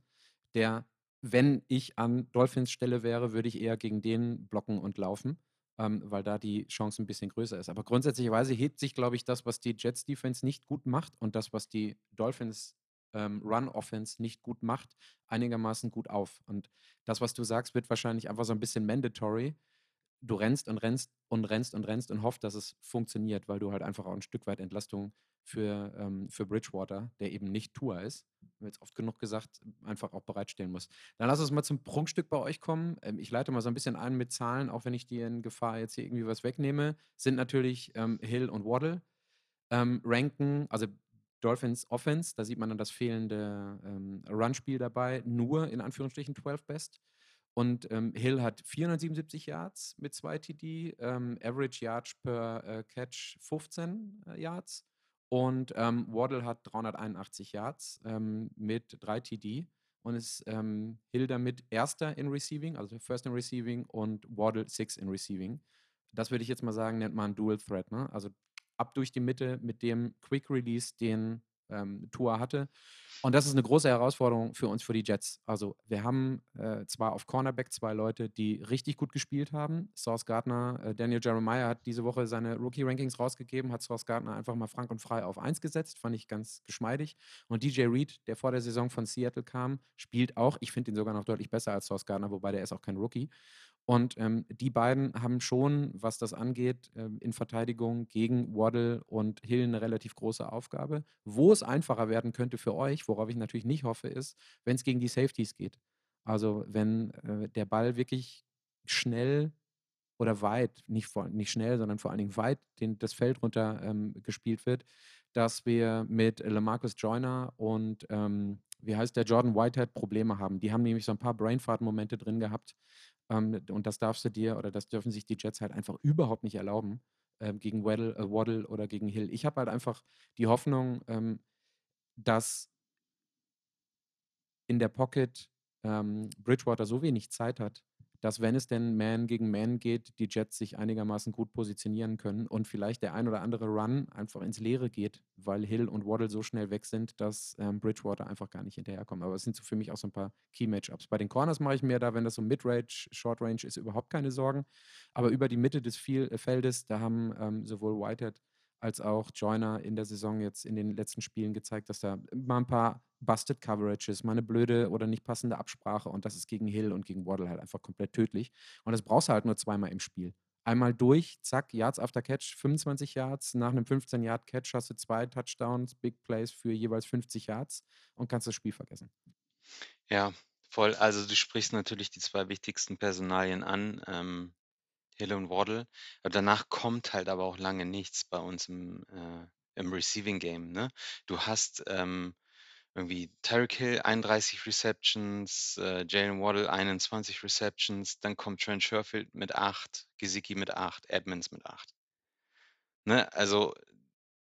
[0.55, 0.85] der
[1.23, 5.37] wenn ich an Dolphins Stelle wäre, würde ich eher gegen den blocken und laufen
[5.81, 7.69] ähm, weil da die Chance ein bisschen größer ist.
[7.69, 11.35] Aber grundsätzlicherweise hebt sich, glaube ich, das, was die Jets Defense nicht gut macht und
[11.35, 12.75] das, was die Dolphins
[13.13, 14.95] ähm, Run Offense nicht gut macht,
[15.27, 16.41] einigermaßen gut auf.
[16.45, 16.69] Und
[17.05, 19.55] das, was du sagst, wird wahrscheinlich einfach so ein bisschen mandatory
[20.21, 23.71] du rennst und rennst und rennst und rennst und hoffst, dass es funktioniert, weil du
[23.71, 28.01] halt einfach auch ein Stück weit Entlastung für, ähm, für Bridgewater, der eben nicht Tour
[28.01, 30.87] ist, haben jetzt oft genug gesagt, einfach auch bereitstellen muss.
[31.17, 32.97] Dann lass uns mal zum Prunkstück bei euch kommen.
[33.01, 35.41] Ähm, ich leite mal so ein bisschen ein mit Zahlen, auch wenn ich dir in
[35.41, 39.01] Gefahr jetzt hier irgendwie was wegnehme, sind natürlich ähm, Hill und Waddle.
[39.71, 40.87] Ähm, ranken, also
[41.39, 46.65] Dolphins Offense, da sieht man dann das fehlende ähm, Run-Spiel dabei, nur in Anführungsstrichen 12
[46.65, 47.01] Best.
[47.53, 53.37] Und ähm, Hill hat 477 Yards mit 2 TD, ähm, Average Yards per äh, Catch
[53.41, 54.85] 15 äh, Yards.
[55.29, 59.67] Und ähm, Waddle hat 381 Yards ähm, mit 3 TD
[60.03, 64.97] und ist ähm, Hill damit Erster in Receiving, also First in Receiving und Waddle Six
[64.97, 65.61] in Receiving.
[66.11, 67.91] Das würde ich jetzt mal sagen, nennt man Dual Threat.
[67.91, 68.11] Ne?
[68.11, 68.29] Also
[68.77, 72.67] ab durch die Mitte mit dem Quick Release, den ähm, Tua hatte.
[73.23, 75.41] Und das ist eine große Herausforderung für uns, für die Jets.
[75.45, 79.91] Also wir haben äh, zwar auf Cornerback zwei Leute, die richtig gut gespielt haben.
[79.95, 84.55] Source Gardner, äh, Daniel Jeremiah hat diese Woche seine Rookie-Rankings rausgegeben, hat Source Gardner einfach
[84.55, 87.15] mal frank und frei auf 1 gesetzt, fand ich ganz geschmeidig.
[87.47, 90.57] Und DJ Reed, der vor der Saison von Seattle kam, spielt auch.
[90.59, 92.97] Ich finde ihn sogar noch deutlich besser als Source Gardner, wobei der ist auch kein
[92.97, 93.29] Rookie.
[93.85, 99.41] Und ähm, die beiden haben schon, was das angeht, ähm, in Verteidigung gegen Waddle und
[99.43, 101.03] Hill eine relativ große Aufgabe.
[101.25, 104.83] Wo es einfacher werden könnte für euch, worauf ich natürlich nicht hoffe, ist, wenn es
[104.83, 105.79] gegen die Safeties geht.
[106.23, 108.45] Also wenn äh, der Ball wirklich
[108.85, 109.51] schnell
[110.19, 113.81] oder weit, nicht, vor, nicht schnell, sondern vor allen Dingen weit den, das Feld runter
[113.83, 114.85] ähm, gespielt wird,
[115.33, 120.59] dass wir mit Lamarcus Joyner und ähm, wie heißt der Jordan Whitehead Probleme haben.
[120.59, 122.75] Die haben nämlich so ein paar Brainfart-Momente drin gehabt,
[123.31, 126.43] ähm, und das darfst du dir oder das dürfen sich die Jets halt einfach überhaupt
[126.45, 127.01] nicht erlauben
[127.41, 129.29] ähm, gegen Waddle, äh, Waddle oder gegen Hill.
[129.33, 130.03] Ich habe halt einfach
[130.39, 131.41] die Hoffnung, ähm,
[132.17, 132.69] dass
[134.67, 135.49] in der Pocket
[135.83, 137.83] ähm, Bridgewater so wenig Zeit hat,
[138.21, 142.47] dass wenn es denn Man gegen Man geht, die Jets sich einigermaßen gut positionieren können
[142.47, 146.29] und vielleicht der ein oder andere Run einfach ins Leere geht, weil Hill und Waddle
[146.29, 149.23] so schnell weg sind, dass ähm, Bridgewater einfach gar nicht hinterherkommt.
[149.23, 151.07] Aber es sind so für mich auch so ein paar Key-Matchups.
[151.07, 154.31] Bei den Corners mache ich mir da, wenn das so Mid-Range, Short-Range ist, überhaupt keine
[154.31, 154.65] Sorgen.
[155.13, 158.39] Aber über die Mitte des Feldes, da haben ähm, sowohl Whitehead
[158.81, 162.57] als auch Joyner in der Saison jetzt in den letzten Spielen gezeigt, dass da mal
[162.57, 166.67] ein paar Busted Coverages, mal eine blöde oder nicht passende Absprache und das ist gegen
[166.67, 168.51] Hill und gegen Waddle halt einfach komplett tödlich.
[168.83, 170.33] Und das brauchst du halt nur zweimal im Spiel.
[170.63, 173.55] Einmal durch, zack, Yards after Catch, 25 Yards.
[173.55, 177.83] Nach einem 15-Yard-Catch hast du zwei Touchdowns, Big Plays für jeweils 50 Yards
[178.15, 179.11] und kannst das Spiel vergessen.
[180.09, 180.33] Ja,
[180.69, 180.93] voll.
[180.95, 184.01] Also du sprichst natürlich die zwei wichtigsten Personalien an.
[184.07, 184.53] Ähm,
[185.21, 185.87] Hill und Waddle.
[186.23, 190.71] Aber danach kommt halt aber auch lange nichts bei uns im, äh, im Receiving Game.
[190.71, 190.89] Ne?
[191.27, 192.35] Du hast ähm,
[192.93, 199.55] irgendwie Tyreek Hill 31 Receptions, äh, Jalen Waddle 21 Receptions, dann kommt Trent Sherfield mit
[199.55, 201.93] 8, Gesicki mit 8, Edmonds mit 8.
[203.05, 203.31] Ne?
[203.33, 203.73] Also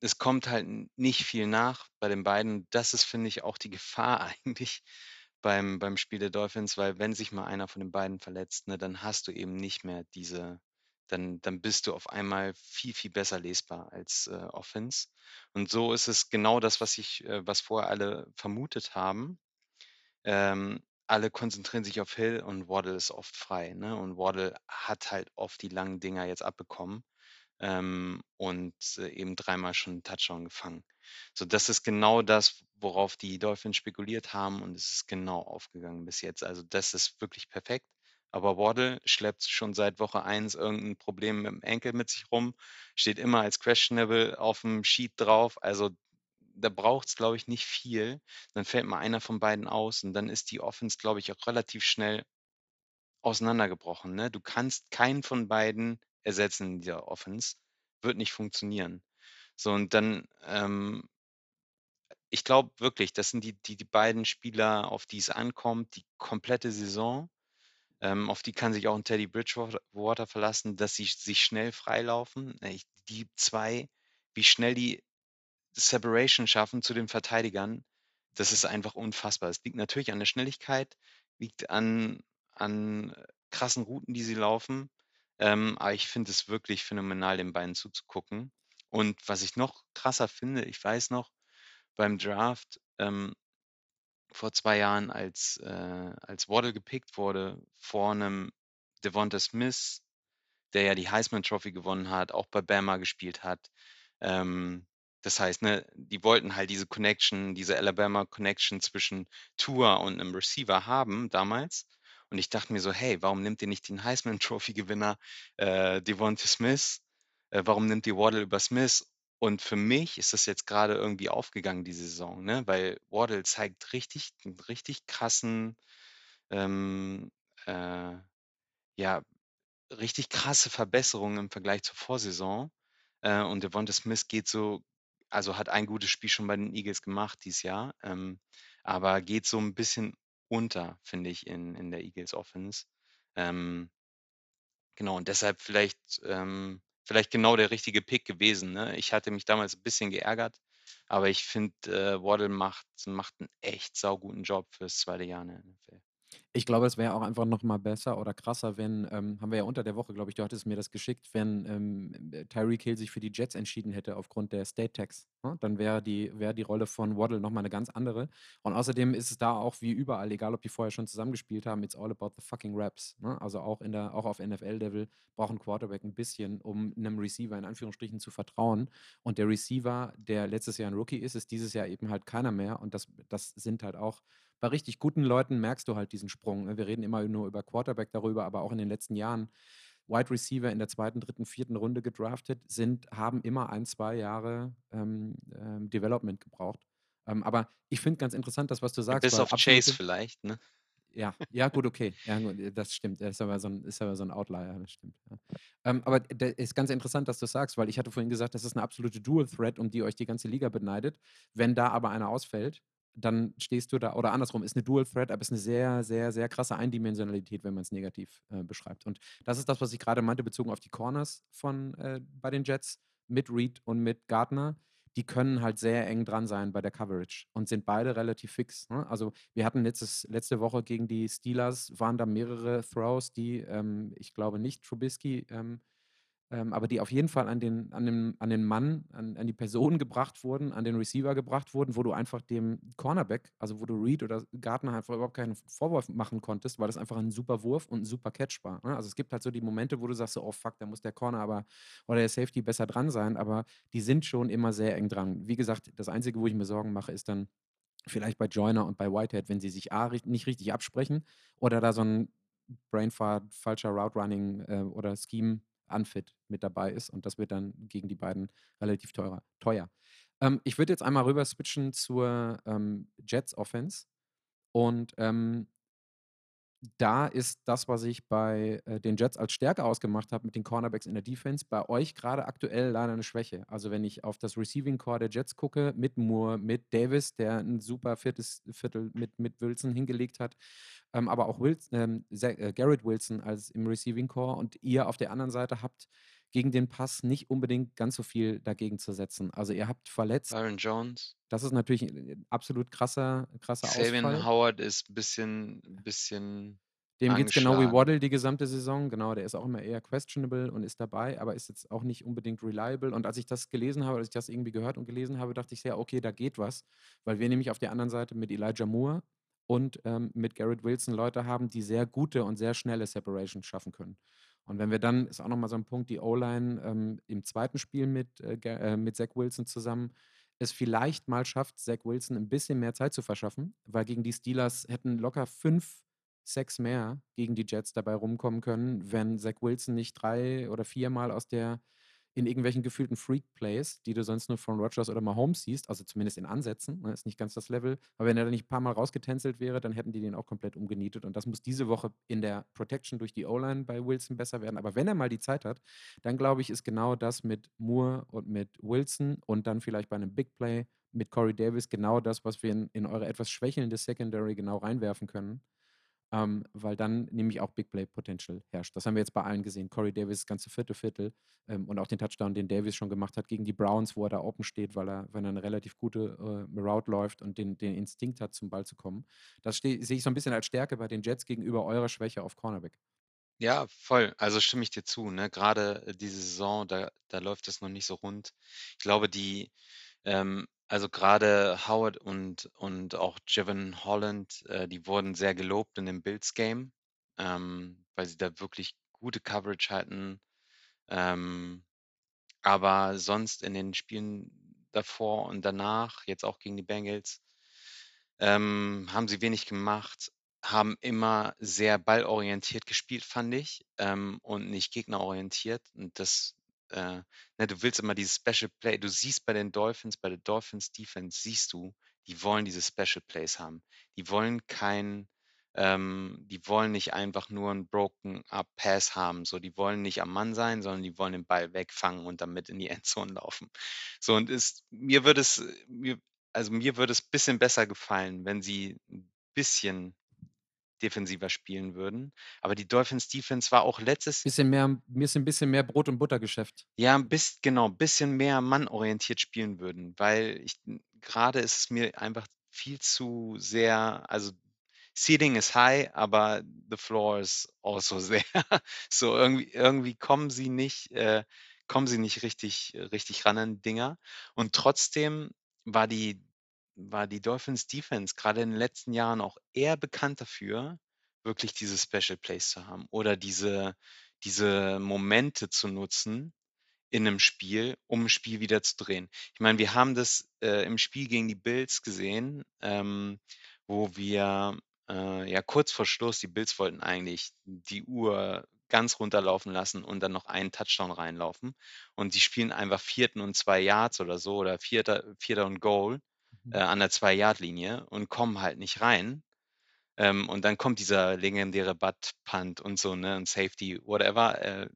[0.01, 2.67] es kommt halt nicht viel nach bei den beiden.
[2.71, 4.83] Das ist, finde ich, auch die Gefahr eigentlich
[5.47, 8.79] beim, beim Spiel der Dolphins, weil wenn sich mal einer von den beiden verletzt, ne,
[8.79, 10.61] dann hast du eben nicht mehr diese,
[11.07, 15.07] dann, dann bist du auf einmal viel, viel besser lesbar als äh, Offense.
[15.53, 19.39] Und so ist es genau das, was ich, äh, was vorher alle vermutet haben.
[20.25, 23.73] Ähm, alle konzentrieren sich auf Hill und Waddle ist oft frei.
[23.75, 23.95] Ne?
[23.95, 27.05] Und Waddle hat halt oft die langen Dinger jetzt abbekommen
[27.61, 30.85] ähm, und äh, eben dreimal schon einen Touchdown gefangen.
[31.35, 36.05] So, das ist genau das, worauf die Dolphins spekuliert haben und es ist genau aufgegangen
[36.05, 36.42] bis jetzt.
[36.45, 37.87] Also das ist wirklich perfekt.
[38.33, 42.55] Aber Waddle schleppt schon seit Woche 1 irgendein Problem mit dem Enkel mit sich rum,
[42.95, 45.57] steht immer als questionable auf dem Sheet drauf.
[45.62, 45.90] Also
[46.55, 48.21] da braucht es, glaube ich, nicht viel.
[48.55, 51.47] Dann fällt mal einer von beiden aus und dann ist die Offense, glaube ich, auch
[51.47, 52.25] relativ schnell
[53.23, 54.14] auseinandergebrochen.
[54.14, 54.31] Ne?
[54.31, 57.57] Du kannst keinen von beiden ersetzen in dieser Offense.
[58.03, 59.03] Wird nicht funktionieren.
[59.57, 61.05] So, und dann, ähm,
[62.31, 66.05] ich glaube wirklich, das sind die, die, die beiden Spieler, auf die es ankommt, die
[66.19, 67.31] komplette Saison.
[68.03, 72.61] Ähm, auf die kann sich auch 'n Teddy Bridgewater verlassen, dass sie sich schnell freilaufen.
[72.62, 73.89] Äh, ich die 2,
[74.35, 75.03] wie schnell die
[75.75, 77.85] Separation schaffen zu den Verteidigern,
[78.37, 79.51] das ist einfach unfassbar.
[79.51, 80.97] Es liegt natürlich an der Schnelligkeit,
[81.39, 82.21] liegt an
[82.55, 84.91] an äh, krassen Routen, die sie laufen.
[85.40, 88.53] Ähm, aber ich finde es wirklich phänomenal, den beiden zuzugucken.
[88.90, 91.31] Und was ich noch krasser finde, ich weiß noch
[91.96, 93.35] beim Draft, ähm,
[94.33, 98.53] vor 2 Jahren, als äh, als Waddle gepickt wurde vor 'nem
[99.05, 100.03] Devonta Smith,
[100.75, 103.61] der ja die Heisman Trophy gewonnen hat, auch bei Bama gespielt hat.
[104.20, 104.87] Ähm,
[105.22, 110.35] das heißt, ne, die wollten halt diese Connection, diese Alabama Connection zwischen Tua und 'nem
[110.35, 111.87] Receiver haben damals.
[112.31, 115.19] Und ich dachte mir so: „Hey, warum nimmt ihr nicht den Heisman Trophy Gewinner,
[115.57, 117.01] äh, Devonta Smith?
[117.51, 119.07] Äh, warum nimmt ihr Waddle über Smith?“
[119.39, 123.93] Und für mich ist das jetzt grade irgendwie aufgegangen diese Saison, ne, weil Waddle zeigt
[123.93, 125.77] richtig 'n richtig krassen,
[126.51, 127.31] ähm,
[127.67, 128.17] äh,
[128.97, 129.23] ja,
[129.93, 132.71] richtig krasse Verbesserungen im Vergleich zur Vorsaison.
[133.23, 134.83] Äh, und Devonta Smith geht so
[135.31, 138.41] also, hat ein gutes Spiel schon bei den Eagles gemacht dieses Jahr, ähm,
[138.85, 140.15] aber geht so 'n bisschen
[140.49, 142.85] unter, finde ich, in in der Eagles Offense.
[143.37, 143.91] Ähm
[144.99, 148.97] genau, und deshalb vielleicht ähm, vielleicht genau der richtige Pick gewesen, ne?
[148.97, 150.57] Ich hatte mich damals 'n bisschen geärgert,
[151.07, 155.25] aber ich finde, äh, Waddle macht macht 'n echt sauguten Job fürs 2.
[155.25, 156.01] Jahr in der NFL.
[156.55, 159.59] Ich glaube, es wäre auch einfach noch mal besser oder krasser, wenn ähm, haben wir
[159.59, 162.83] ja unter der Woche, glaube ich du hattest mir das geschickt, wenn, ähm, äh, Tyreek
[162.83, 165.57] Hill sich für die Jets entschieden hätte aufgrund der State Tax, ne?
[165.61, 168.29] Dann wäre die wäre die Rolle von Waddle noch mal 'ne ganz andere.
[168.62, 171.83] Und außerdem ist es da auch wie überall, egal ob die vorher schon zusammengespielt haben,
[171.83, 173.39] it's all about the fucking Raps, ne?
[173.43, 177.59] Also, auch in der auch auf NFL-Level braucht 'n Quarterback 'n bisschen, um 'nem Receiver
[177.59, 178.89] in Anführungsstrichen zu vertrauen.
[179.23, 182.51] Und der Receiver, der letztes Jahr 'n Rookie ist, ist dieses Jahr eben halt keiner
[182.51, 182.81] mehr.
[182.81, 184.23] Und das das sind halt auch
[184.61, 186.77] bei richtig guten Leuten merkst du halt diesen Sprung, ne?
[186.79, 189.51] Wir reden immer nur über Quarterback darüber, aber auch in den letzten Jahren
[190.09, 191.77] Wide Receiver in der 2., 3., 4.
[191.77, 196.87] Runde gedraftet sind haben immer 1, 2 Jahre, ähm, ähm, Development gebraucht.
[197.27, 200.59] Ähm, aber ich finde ganz interessant, das, was du sagst, bis auf Chase vielleicht, ne?
[201.12, 202.16] Ja, ja, gut, okay.
[202.25, 203.21] Ja, gut, das stimmt.
[203.23, 205.38] Er ist aber so 'n ist aber so 'n Outlier, das stimmt, ja.
[205.85, 208.64] Ähm, aber d ist ganz interessant, dass du's sagst, weil ich hatte vorhin gesagt, das
[208.64, 211.19] ist 'ne absolute Dual Threat, um die euch die ganze Liga beneidet.
[211.55, 212.83] Wenn da aber einer ausfällt,
[213.17, 216.33] dann stehst du da oder andersrum, ist 'ne Dual Threat, aber ist 'ne sehr, sehr,
[216.33, 219.07] sehr krasse Eindimensionalität, wenn man's negativ, äh, beschreibt.
[219.07, 222.51] Und das ist das, was ich grade meinte, bezogen auf die Corners von äh, bei
[222.51, 224.77] den Jets mit Reed und mit Gardner.
[225.17, 228.89] Die können halt sehr eng dran sein bei der Coverage und sind beide relativ fix,
[228.91, 229.07] ne?
[229.09, 234.13] Also, wir hatten letztes letzte Woche gegen die Steelers waren da mehrere Throws, die, ähm,
[234.17, 235.81] ich glaube nicht Trubisky, ähm,
[236.51, 239.47] ähm, aber die auf jeden Fall an den an den an den Mann, an an
[239.47, 243.81] die Person gebracht wurden, an den Receiver gebracht wurden, wo du einfach dem Cornerback, also,
[243.81, 247.31] wo du Reed oder Gardner einfach überhaupt keinen Vorwurf machen konntest, weil das einfach 'n
[247.33, 248.97] super Wurf und 'n super Catch war, ne?
[248.97, 251.01] Also, es gibt halt so die Momente, wo du sagst so: „Oh fuck, da muss
[251.03, 251.65] der Corner aber
[252.07, 255.47] oder der Safety besser dran sein“, aber die sind schon immer sehr eng dran.
[255.49, 257.49] Wie gesagt, das Einzige, wo ich mir Sorgen mache, ist dann
[258.09, 261.25] vielleicht bei Joyner und bei Whitehead, wenn sie sich A nicht richtig absprechen
[261.59, 262.29] oder da so 'n
[262.93, 267.75] Brainfart, falscher Route Running, äh, oder Scheme Unfit mit dabei ist und das wird dann
[267.88, 269.90] gegen die beiden relativ teurer teuer.
[270.40, 274.07] Ähm, ich würde jetzt einmal rüber switchen zur, ähm, Jets Offense
[274.72, 275.68] und, ähm
[276.99, 280.64] da ist das, was ich bei, äh, den Jets als Stärke ausgemacht habe mit den
[280.64, 283.64] Cornerbacks in der Defense, bei euch grade aktuell leider 'ne Schwäche.
[283.68, 287.59] Also, wenn ich auf das Receiving Core der Jets gucke, mit Moore, mit Davis, der
[287.61, 288.62] 'n super 4.
[288.70, 290.57] Viertel mit mit Wilson hingelegt hat,
[291.14, 295.16] ähm, aber auch Wils ähm, äh, Garrett Wilson als im Receiving Core und ihr auf
[295.16, 296.07] der anderen Seite habt
[296.57, 299.53] gegen den Pass nicht unbedingt ganz so viel dagegen zu setzen.
[299.53, 300.59] Also, ihr habt verletzt.
[300.59, 301.37] Byron Jones.
[301.51, 304.45] Das ist natürlich 'n absolut krasser krasser Xavien Ausfall.
[304.45, 306.79] Howard ist bisschen bisschen
[307.23, 307.90] Dem geht's genau wie.
[307.90, 309.09] Waddle die gesamte Saison.
[309.09, 312.27] Genau, der ist auch immer eher questionable und ist dabei, aber ist jetzt auch nicht
[312.27, 313.14] unbedingt reliable.
[313.14, 315.73] Und als ich das gelesen habe als ich das irgendwie gehört und gelesen habe, dachte
[315.75, 316.85] ich sehr: „Okay, da geht was.“
[317.25, 319.23] Weil wir nämlich auf der anderen Seite mit Elijah Moore
[319.66, 323.92] und, ähm, mit Garrett Wilson Leute haben, die sehr gute und sehr schnelle Separations schaffen
[323.92, 324.19] können.
[324.69, 327.45] Und wenn wir dann ist auch noch mal so 'n Punkt, die O-Line, ähm, im
[327.45, 327.79] 2.
[327.79, 330.13] Spiel mit, äh, äh, mit Zach Wilson zusammen
[330.59, 334.33] es vielleicht mal schafft, Zach Wilson 'n bisschen mehr Zeit zu verschaffen, weil gegen die
[334.33, 336.03] Steelers hätten locker 5
[336.45, 341.31] Sacks mehr gegen die Jets dabei rumkommen können, wenn Zach Wilson nicht 3 oder viermal
[341.31, 341.81] aus der
[342.37, 346.38] in irgendwelchen gefühlten Freak-Plays, die du sonst nur von Rodgers oder Mahomes siehst, also, zumindest
[346.38, 347.99] in Ansätzen, ne, ist nicht ganz das Level.
[348.18, 351.25] Aber wenn er da nicht paarmal rausgetänzelt wäre, dann hätten die den auch komplett umgenietet.
[351.25, 354.79] Und das muss diese Woche in der Protection durch die O-Line bei Wilson besser werden.
[354.79, 355.81] Aber wenn er mal die Zeit hat,
[356.22, 360.18] dann glaube ich, ist genau das mit Moore und mit Wilson und dann vielleicht bei
[360.18, 363.97] 'nem Big Play mit Corey Davis genau das, was wir in in eure etwas schwächelnde
[363.97, 365.62] Secondary genau reinwerfen können.
[366.33, 368.97] Ähm, weil dann nämlich auch Big Play Potential herrscht.
[368.97, 369.91] Das haben wir jetzt bei allen gesehen.
[369.91, 371.33] Corey Davis, das ganze vierte Viertel
[371.68, 374.31] ähm, und auch den Touchdown, den Davis schon gemacht hat gegen die Browns, wo er
[374.31, 377.77] da open steht, weil er, wenn er eine relativ gute äh, Route läuft und den,
[377.77, 379.27] den Instinkt hat, zum Ball zu kommen.
[379.62, 382.57] Das sehe ich so ein bisschen als Stärke bei den Jets gegenüber eurer Schwäche auf
[382.57, 382.99] Cornerback.
[383.59, 384.35] Ja, voll.
[384.37, 385.49] Also stimme ich dir zu, ne?
[385.49, 388.53] Gerade äh, diese Saison, da da läuft es noch nicht so rund.
[388.93, 389.72] Ich glaube, die
[390.24, 396.07] ähm, also gerade Howard und und auch Jevon Holland, äh, die wurden sehr gelobt in
[396.07, 396.93] dem Bills-Game,
[397.39, 400.41] ähm, weil sie da wirklich gute Coverage hatten.
[401.09, 401.84] Ähm,
[402.62, 404.51] aber sonst in den Spielen
[404.93, 407.41] davor und danach, jetzt auch gegen die Bengals,
[408.39, 410.32] ähm, haben sie wenig gemacht,
[410.62, 415.82] haben immer sehr ballorientiert gespielt, fand ich, ähm, und nicht gegnerorientiert.
[415.95, 416.55] Und das,
[416.97, 417.22] äh,
[417.59, 418.99] ne, du willst immer dieses Special Play.
[418.99, 421.94] Du siehst bei den Dolphins, bei der Dolphins Defense siehst du,
[422.26, 423.82] die wollen diese Special Plays haben.
[424.16, 425.28] Die wollen kein,
[425.74, 429.44] ähm, die wollen nicht einfach nur einen broken up Pass haben.
[429.44, 432.68] So, die wollen nicht am Mann sein, sondern die wollen den Ball wegfangen und damit
[432.68, 433.70] in die Endzone laufen.
[434.20, 436.18] So, und ist, mir würde es, mir,
[436.53, 440.14] also mir würde es ein bisschen besser gefallen, wenn sie ein bisschen
[441.03, 442.32] defensiver spielen würden.
[442.61, 446.09] Aber die Dolphins Defense war auch letztes Bisschen mehr, mir ist ein bisschen mehr Brot-
[446.09, 446.86] und Buttergeschäft.
[446.99, 450.76] ja, ein bisschen, genau, ein bisschen mehr mannorientiert spielen würden, weil ich
[451.20, 454.53] gerade ist es mir einfach viel zu sehr, also
[455.16, 458.44] Ceiling is high, aber the floor is also sehr.
[459.11, 461.44] So irgendwie, irgendwie kommen sie nicht, äh,
[461.88, 464.18] kommen sie nicht richtig, richtig ran an Dinger.
[464.55, 465.51] Und trotzdem
[465.84, 466.42] war die,
[466.97, 470.99] war die Dolphins Defense gerade in den letzten Jahren auch eher bekannt dafür,
[471.44, 473.94] wirklich diese Special Plays zu haben oder diese,
[474.44, 476.53] diese Momente zu nutzen
[477.11, 479.28] in einem Spiel, um 'n Spiel wieder zu drehen.
[479.55, 483.40] Ich meine, wir haben das, äh, im Spiel gegen die Bills gesehen, ähm,
[483.86, 484.78] wo wir,
[485.09, 490.20] äh, ja, kurz vor Schluss die Bills wollten eigentlich die Uhr ganz runterlaufen lassen und
[490.20, 491.74] dann noch einen Touchdown reinlaufen.
[492.14, 496.20] Und die spielen einfach Vierten und 2 Yards oder so oder Vierter Vierter und Goal,
[496.71, 499.43] äh, an der 2-Yard-Linie und kommen halt nicht rein.
[500.19, 504.61] Ähm, und dann kommt dieser legendäre Butt-Punt und so, ne, und Safety, whatever.
[504.62, 504.89] Äh,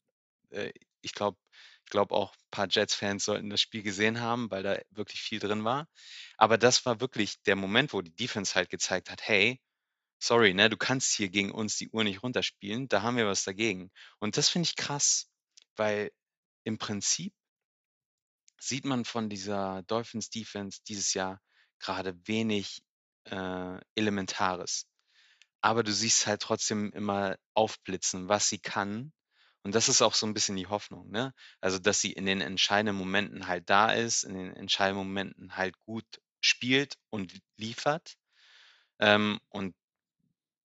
[0.50, 1.38] äh, ich glaube
[1.84, 5.40] ich glaube auch ein paar Jets-Fans sollten das Spiel gesehen haben, weil da wirklich viel
[5.40, 5.88] drin war.
[6.38, 9.60] Aber das war wirklich der Moment, wo die Defense halt gezeigt hat: „Hey,
[10.20, 13.44] sorry, ne, du kannst hier gegen uns die Uhr nicht runterspielen, da haben wir was
[13.44, 13.90] dagegen.“
[14.20, 15.30] Und das finde ich krass,
[15.76, 16.12] weil
[16.64, 17.34] im Prinzip
[18.60, 21.40] sieht man von dieser Dolphins-Defense dieses Jahr
[21.80, 22.82] gerade wenig,
[23.24, 24.86] äh, Elementares.
[25.62, 29.12] Aber du siehst halt trotzdem immer aufblitzen, was sie kann.
[29.62, 31.34] Und das ist auch so ein bisschen die Hoffnung, ne?
[31.60, 35.78] Also, dass sie in den entscheidenden Momenten halt da ist, in den entscheidenden Momenten halt
[35.80, 36.06] gut
[36.40, 38.16] spielt und liefert.
[39.00, 39.74] Ähm, und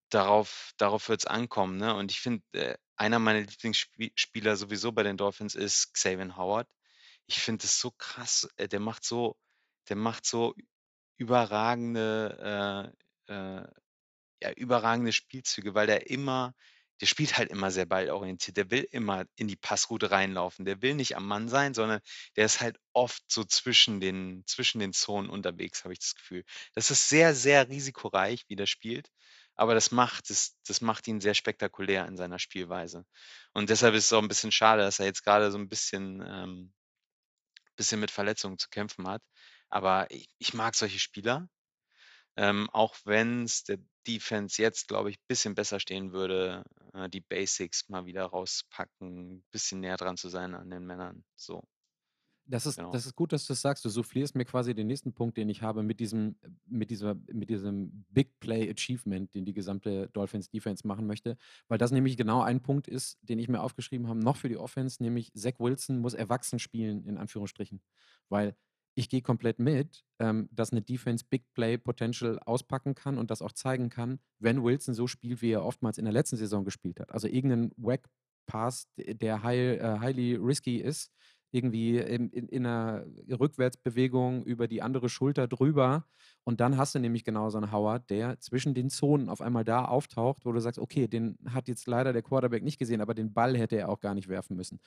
[0.09, 1.95] darauf darauf wird's ankommen, ne?
[1.95, 6.67] Und ich finde, äh, einer meiner Lieblingsspieler sowieso bei den Dolphins ist Xavier Howard.
[7.27, 9.37] Ich finde es so krass, äh, der macht so
[9.89, 10.55] der macht so
[11.17, 12.93] überragende,
[13.27, 13.67] äh, äh
[14.43, 16.53] ja, überragende Spielzüge, weil der immer
[17.01, 18.57] der spielt halt immer sehr ballorientiert.
[18.57, 20.65] Der will immer in die Passroute reinlaufen.
[20.65, 21.99] Der will nicht am Mann sein, sondern
[22.37, 26.43] der ist halt oft so zwischen den zwischen den Zonen unterwegs, habe ich das Gefühl.
[26.73, 29.09] Das ist sehr, sehr risikoreich, wie der spielt,
[29.55, 33.05] aber das macht es das macht ihn sehr spektakulär in seiner Spielweise.
[33.53, 36.23] Und deshalb ist es auch ein bisschen schade, dass er jetzt gerade so ein bisschen
[36.25, 36.73] ähm,
[37.75, 39.21] bisschen mit Verletzungen zu kämpfen hat.
[39.69, 41.49] Aber i ich mag solche Spieler.
[42.37, 46.63] Ähm, auch wenn's der Defense jetzt, glaube ich, bisschen besser stehen würde,
[46.93, 51.63] äh, die Basics mal wieder rauspacken, bisschen näher dran zu sein an den Männern, so,
[52.47, 52.91] Das ist genau.
[52.91, 53.83] das ist gut, dass du's sagst.
[53.85, 56.35] Du soufflierst mir quasi den nächsten Punkt, den ich habe mit diesem
[56.67, 61.37] mit dieser mit diesem Big Play Achievement, den die gesamte Dolphins Defense machen möchte,
[61.69, 64.57] weil das nämlich genau ein Punkt ist, den ich mir aufgeschrieben habe, noch für die
[64.57, 67.81] Offense, nämlich Zach Wilson muss erwachsen spielen in Anführungsstrichen,
[68.29, 68.55] weil
[68.95, 73.41] ich gehe komplett mit, ähm, dass eine Defense Big Play Potential auspacken kann und das
[73.41, 76.99] auch zeigen kann, wenn Wilson so spielt, wie er oftmals in der letzten Saison gespielt
[76.99, 77.11] hat.
[77.11, 78.09] Also irgendein Wack
[78.47, 81.11] Pass, der high äh, highly risky ist,
[81.55, 86.05] irgendwie in, in, in einer Rückwärtsbewegung über die andere Schulter drüber.
[86.43, 89.63] Und dann hast du nämlich genau so einen Howard, der zwischen den Zonen auf einmal
[89.63, 93.13] da auftaucht, wo du sagst, okay, den hat jetzt leider der Quarterback nicht gesehen, aber
[93.13, 94.79] den Ball hätte er auch gar nicht werfen müssen.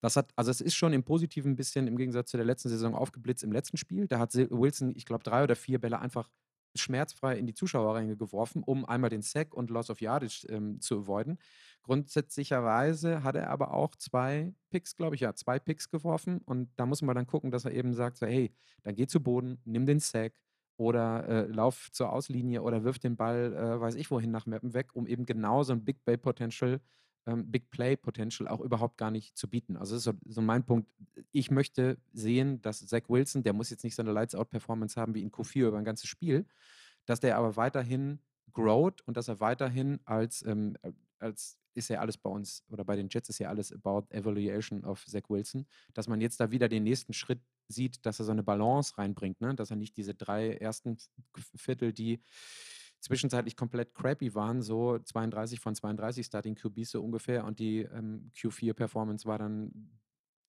[0.00, 2.70] Das hat, also es ist schon im Positiven ein bisschen im Gegensatz zu der letzten
[2.70, 4.08] Saison aufgeblitzt im letzten Spiel.
[4.08, 6.30] Da hat Wilson, ich glaube, drei oder vier Bälle einfach
[6.74, 11.00] schmerzfrei in die Zuschauerränge geworfen, um einmal den Sack und Loss of Yardage ähm, zu
[11.00, 11.38] avoiden.
[11.82, 16.38] Grundsätzlicherweise hat er aber auch zwei Picks, glaube ich, ja, zwei Picks geworfen.
[16.44, 19.20] Und da muss man dann gucken, dass er eben sagt, so, hey, dann geh zu
[19.20, 20.40] Boden, nimm den Sack
[20.76, 24.74] oder äh, lauf zur Auslinie oder wirf den Ball, äh, weiß ich wohin, nach Mappen
[24.74, 26.80] weg, um eben genau so ein Big Play Potential,
[27.26, 29.76] ähm, Big Play Potential auch überhaupt gar nicht zu bieten.
[29.76, 30.88] Also das ist so, so mein Punkt.
[31.32, 35.22] Ich möchte sehen, dass Zach Wilson, der muss jetzt nicht so eine Lights-Out-Performance haben wie
[35.22, 36.46] in Q4 über ein ganzes Spiel,
[37.06, 38.20] dass der aber weiterhin
[38.52, 40.76] growt und dass er weiterhin als, ähm,
[41.18, 44.84] als ist ja alles bei uns oder bei den Jets ist ja alles about Evaluation
[44.84, 48.32] of Zach Wilson, dass man jetzt da wieder den nächsten Schritt sieht, dass er so
[48.32, 49.54] eine Balance reinbringt, ne?
[49.54, 50.98] dass er nicht diese drei ersten
[51.56, 52.22] Viertel, die
[53.04, 58.30] zwischenzeitlich komplett crappy waren, so 32 von 32 Starting QBs so ungefähr und die ähm,
[58.34, 59.90] Q4-Performance war dann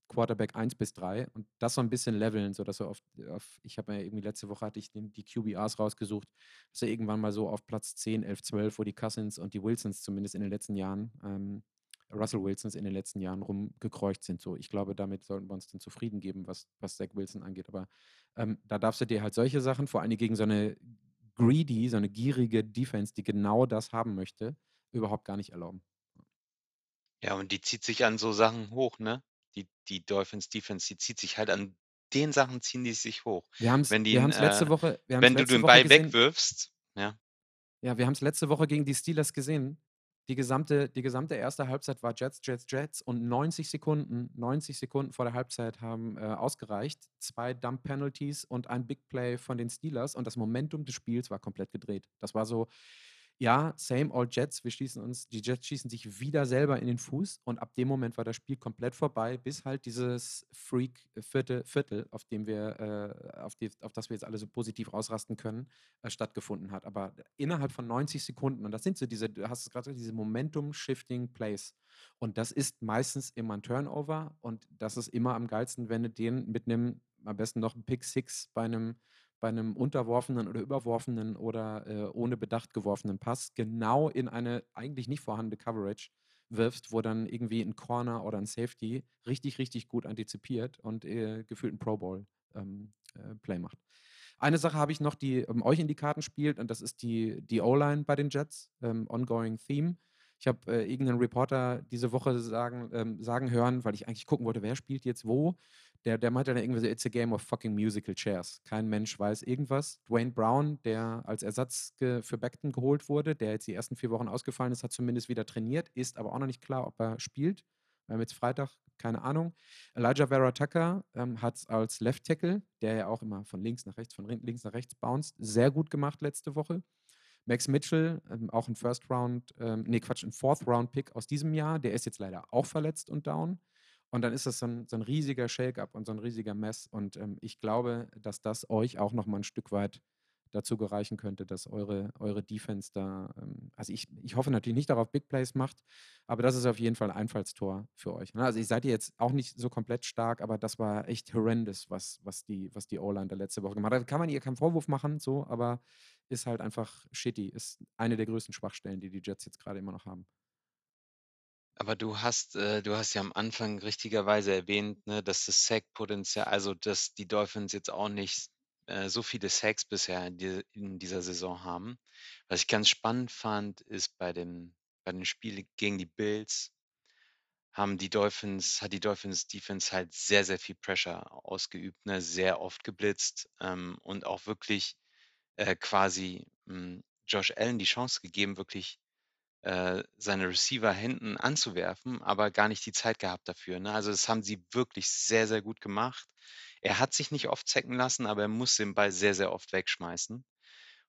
[0.07, 3.77] Quarterback 1 bis 3 und das so ein bisschen leveln, sodass er auf, auf ich
[3.77, 6.29] habe ja irgendwie letzte Woche hatte ich den, die QBRs rausgesucht,
[6.71, 9.61] dass er irgendwann mal so auf Platz 10, 11, 12, wo die Cousins und die
[9.61, 11.63] Wilsons zumindest in den letzten Jahren, ähm,
[12.13, 14.39] Russell Wilsons in den letzten Jahren rumgekreucht sind.
[14.39, 17.67] So, ich glaube, damit sollten wir uns dann zufrieden geben, was, was Zach Wilson angeht.
[17.67, 17.87] Aber
[18.37, 20.77] ähm, da darfst du dir halt solche Sachen, vor allem gegen so eine
[21.35, 24.55] greedy, so eine gierige Defense, die genau das haben möchte,
[24.91, 25.83] überhaupt gar nicht erlauben.
[27.21, 29.23] Ja, und die zieht sich an so Sachen hoch, ne?
[29.55, 31.75] Die, die Dolphins Defense, die zieht sich halt an
[32.13, 33.49] den Sachen ziehen die sich hoch.
[33.57, 36.05] Wir haben es letzte äh, Woche, wenn du den Ball gesehen.
[36.05, 37.19] wegwirfst, ja.
[37.81, 39.81] Ja, wir haben es letzte Woche gegen die Steelers gesehen.
[40.27, 45.13] Die gesamte, die gesamte erste Halbzeit war Jets, Jets, Jets und 90 Sekunden, 90 Sekunden
[45.13, 47.07] vor der Halbzeit haben äh, ausgereicht.
[47.19, 51.29] Zwei Dump Penalties und ein Big Play von den Steelers und das Momentum des Spiels
[51.29, 52.09] war komplett gedreht.
[52.19, 52.67] Das war so,
[53.37, 56.97] ja, same old Jets, wir schießen uns, die Jets schießen sich wieder selber in den
[56.97, 62.07] Fuß und ab dem Moment war das Spiel komplett vorbei, bis halt dieses Freak-Viertel, Viertel,
[62.11, 62.79] auf dem wir,
[63.35, 65.67] äh, auf, die, auf das wir jetzt alle so positiv rausrasten können,
[66.01, 66.85] äh, stattgefunden hat.
[66.85, 69.99] Aber innerhalb von 90 Sekunden, und das sind so diese, du hast es gerade gesagt,
[69.99, 71.75] diese Momentum-Shifting Plays.
[72.19, 76.09] Und das ist meistens immer ein Turnover und das ist immer am geilsten, wenn du
[76.09, 78.95] den mit einem, am besten noch ein Pick Six bei einem
[79.45, 85.07] bei einem unterworfenen oder überworfenen oder äh, ohne Bedacht geworfenen Pass genau in eine eigentlich
[85.07, 86.09] nicht vorhandene Coverage
[86.49, 91.43] wirfst, wo dann irgendwie ein Corner oder ein Safety richtig, richtig gut antizipiert und äh,
[91.43, 92.25] gefühlt ein Pro Bowl
[92.55, 93.77] ähm, äh, Play macht.
[94.39, 97.03] Eine Sache habe ich noch, die ähm, euch in die Karten spielt, und das ist
[97.03, 99.95] die, die O-Line bei den Jets, ähm, Ongoing Theme.
[100.39, 104.47] Ich habe äh, irgendeinen Reporter diese Woche sagen, ähm, sagen hören, weil ich eigentlich gucken
[104.47, 105.55] wollte, wer spielt jetzt wo.
[106.05, 108.61] Der, der meinte dann irgendwie so, it's a game of fucking musical chairs.
[108.63, 109.99] Kein Mensch weiß irgendwas.
[110.07, 114.27] Dwayne Brown, der als Ersatz für Beckton geholt wurde, der jetzt die ersten vier Wochen
[114.27, 117.65] ausgefallen ist, hat zumindest wieder trainiert, ist aber auch noch nicht klar, ob er spielt.
[118.07, 119.55] Wir haben jetzt Freitag, keine Ahnung.
[119.95, 123.85] Elijah Vera Tucker ähm, hat es als Left Tackle, der ja auch immer von links
[123.87, 126.83] nach rechts, von links nach rechts bounced, sehr gut gemacht letzte Woche.
[127.45, 131.27] Max Mitchell, ähm, auch ein First Round, ähm, nee, Quatsch, ein Fourth Round Pick aus
[131.27, 133.59] diesem Jahr, der ist jetzt leider auch verletzt und down.
[134.11, 136.87] Und dann ist das so ein, so ein riesiger Shake-up und so ein riesiger Mess.
[136.87, 140.01] Und ähm, ich glaube, dass das euch auch noch mal ein Stück weit
[140.55, 144.89] dazu gereichen könnte, dass eure, eure Defense da, ähm, also ich, ich hoffe natürlich nicht
[144.89, 145.83] darauf Big Plays macht,
[146.27, 148.33] aber das ist auf jeden Fall ein Einfallstor für euch.
[148.33, 148.43] Ne?
[148.43, 151.89] Also ich seid ihr jetzt auch nicht so komplett stark, aber das war echt horrendous,
[151.89, 154.01] was, was die, was die O-Line der letzte Woche gemacht hat.
[154.01, 155.81] Da kann man ihr keinen Vorwurf machen, so, aber
[156.29, 159.91] ist halt einfach shitty, ist eine der größten Schwachstellen, die die Jets jetzt gerade immer
[159.91, 160.25] noch haben.
[161.77, 166.45] Aber du hast äh, du hast ja am Anfang richtigerweise erwähnt, ne, dass das Sack-Potenzial
[166.45, 168.49] also, dass die Dolphins jetzt auch nicht,
[168.87, 171.97] äh, so viele Sacks bisher in die in dieser Saison haben.
[172.47, 174.73] Was ich ganz spannend fand, ist bei dem
[175.03, 176.71] bei dem Spiel gegen die Bills
[177.73, 182.61] haben die Dolphins hat die Dolphins Defense halt sehr, sehr viel Pressure ausgeübt, ne, sehr
[182.61, 184.95] oft geblitzt, ähm, und auch wirklich,
[185.57, 188.99] äh, quasi, hm, Josh Allen die Chance gegeben, wirklich
[189.65, 193.79] äh, seine Receiver hinten anzuwerfen, aber gar nicht die Zeit gehabt dafür.
[193.79, 193.91] Ne?
[193.91, 196.27] Also das haben sie wirklich sehr, sehr gut gemacht.
[196.81, 199.73] Er hat sich nicht oft zecken lassen, aber er muss den Ball sehr, sehr oft
[199.73, 200.45] wegschmeißen.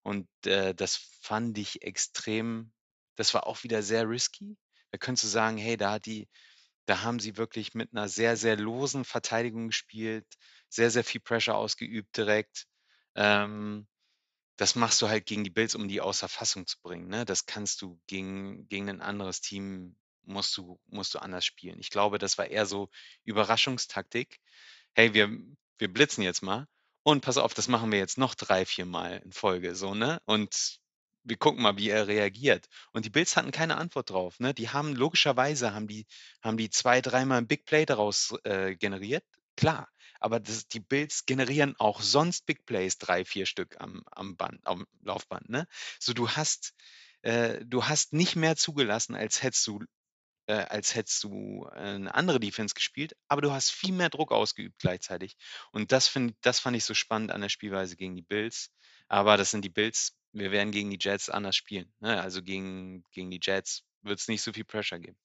[0.03, 2.73] Und äh, das fand ich extrem,
[3.17, 4.57] das war auch wieder sehr risky.
[4.91, 6.27] Da könntest du sagen, hey, da hat die,
[6.87, 10.27] da haben sie wirklich mit einer sehr, sehr losen Verteidigung gespielt,
[10.71, 12.65] sehr, sehr viel Pressure ausgeübt direkt.
[13.17, 13.87] Ähm,
[14.57, 17.25] das machst du halt gegen die Bills, um die außer Fassung zu bringen, ne?
[17.25, 21.79] Das kannst du gegen gegen 'nen anderes Team musst du musst du anders spielen.
[21.81, 22.91] Ich glaube, das war eher so
[23.25, 24.41] Überraschungstaktik.
[24.95, 25.31] „Hey, wir
[25.79, 26.67] wir blitzen jetzt mal
[27.05, 30.21] und pass auf, das machen wir jetzt noch drei, vier Mal in Folge“, so, ne?
[30.27, 30.79] Und
[31.25, 32.67] wir gucken mal, wie er reagiert.
[32.93, 34.55] Und die Bills hatten keine Antwort drauf, ne?
[34.55, 36.07] Die haben logischerweise haben die
[36.43, 39.25] haben die zwei, dreimal 'n Big Play daraus, äh, generiert,
[39.57, 39.89] klar.
[40.21, 44.61] Aber das die Bills generieren auch sonst Big Plays, 3, 4 Stück am am Band
[44.67, 45.67] am Laufband, ne?
[46.01, 46.75] So, du hast
[47.23, 49.81] äh, du hast nicht mehr zugelassen, als hättest du
[50.47, 54.33] äh, als hättest du, äh, 'ne andere Defense gespielt, aber du hast viel mehr Druck
[54.33, 55.37] ausgeübt gleichzeitig.
[55.73, 58.71] Und das find das fand ich so spannend an der Spielweise gegen die Bills.
[59.09, 60.17] Aber das sind die Bills.
[60.33, 62.21] Wir werden gegen die Jets anders spielen, ne?
[62.23, 65.17] Also, gegen gegen die Jets wird's nicht so viel Pressure geben.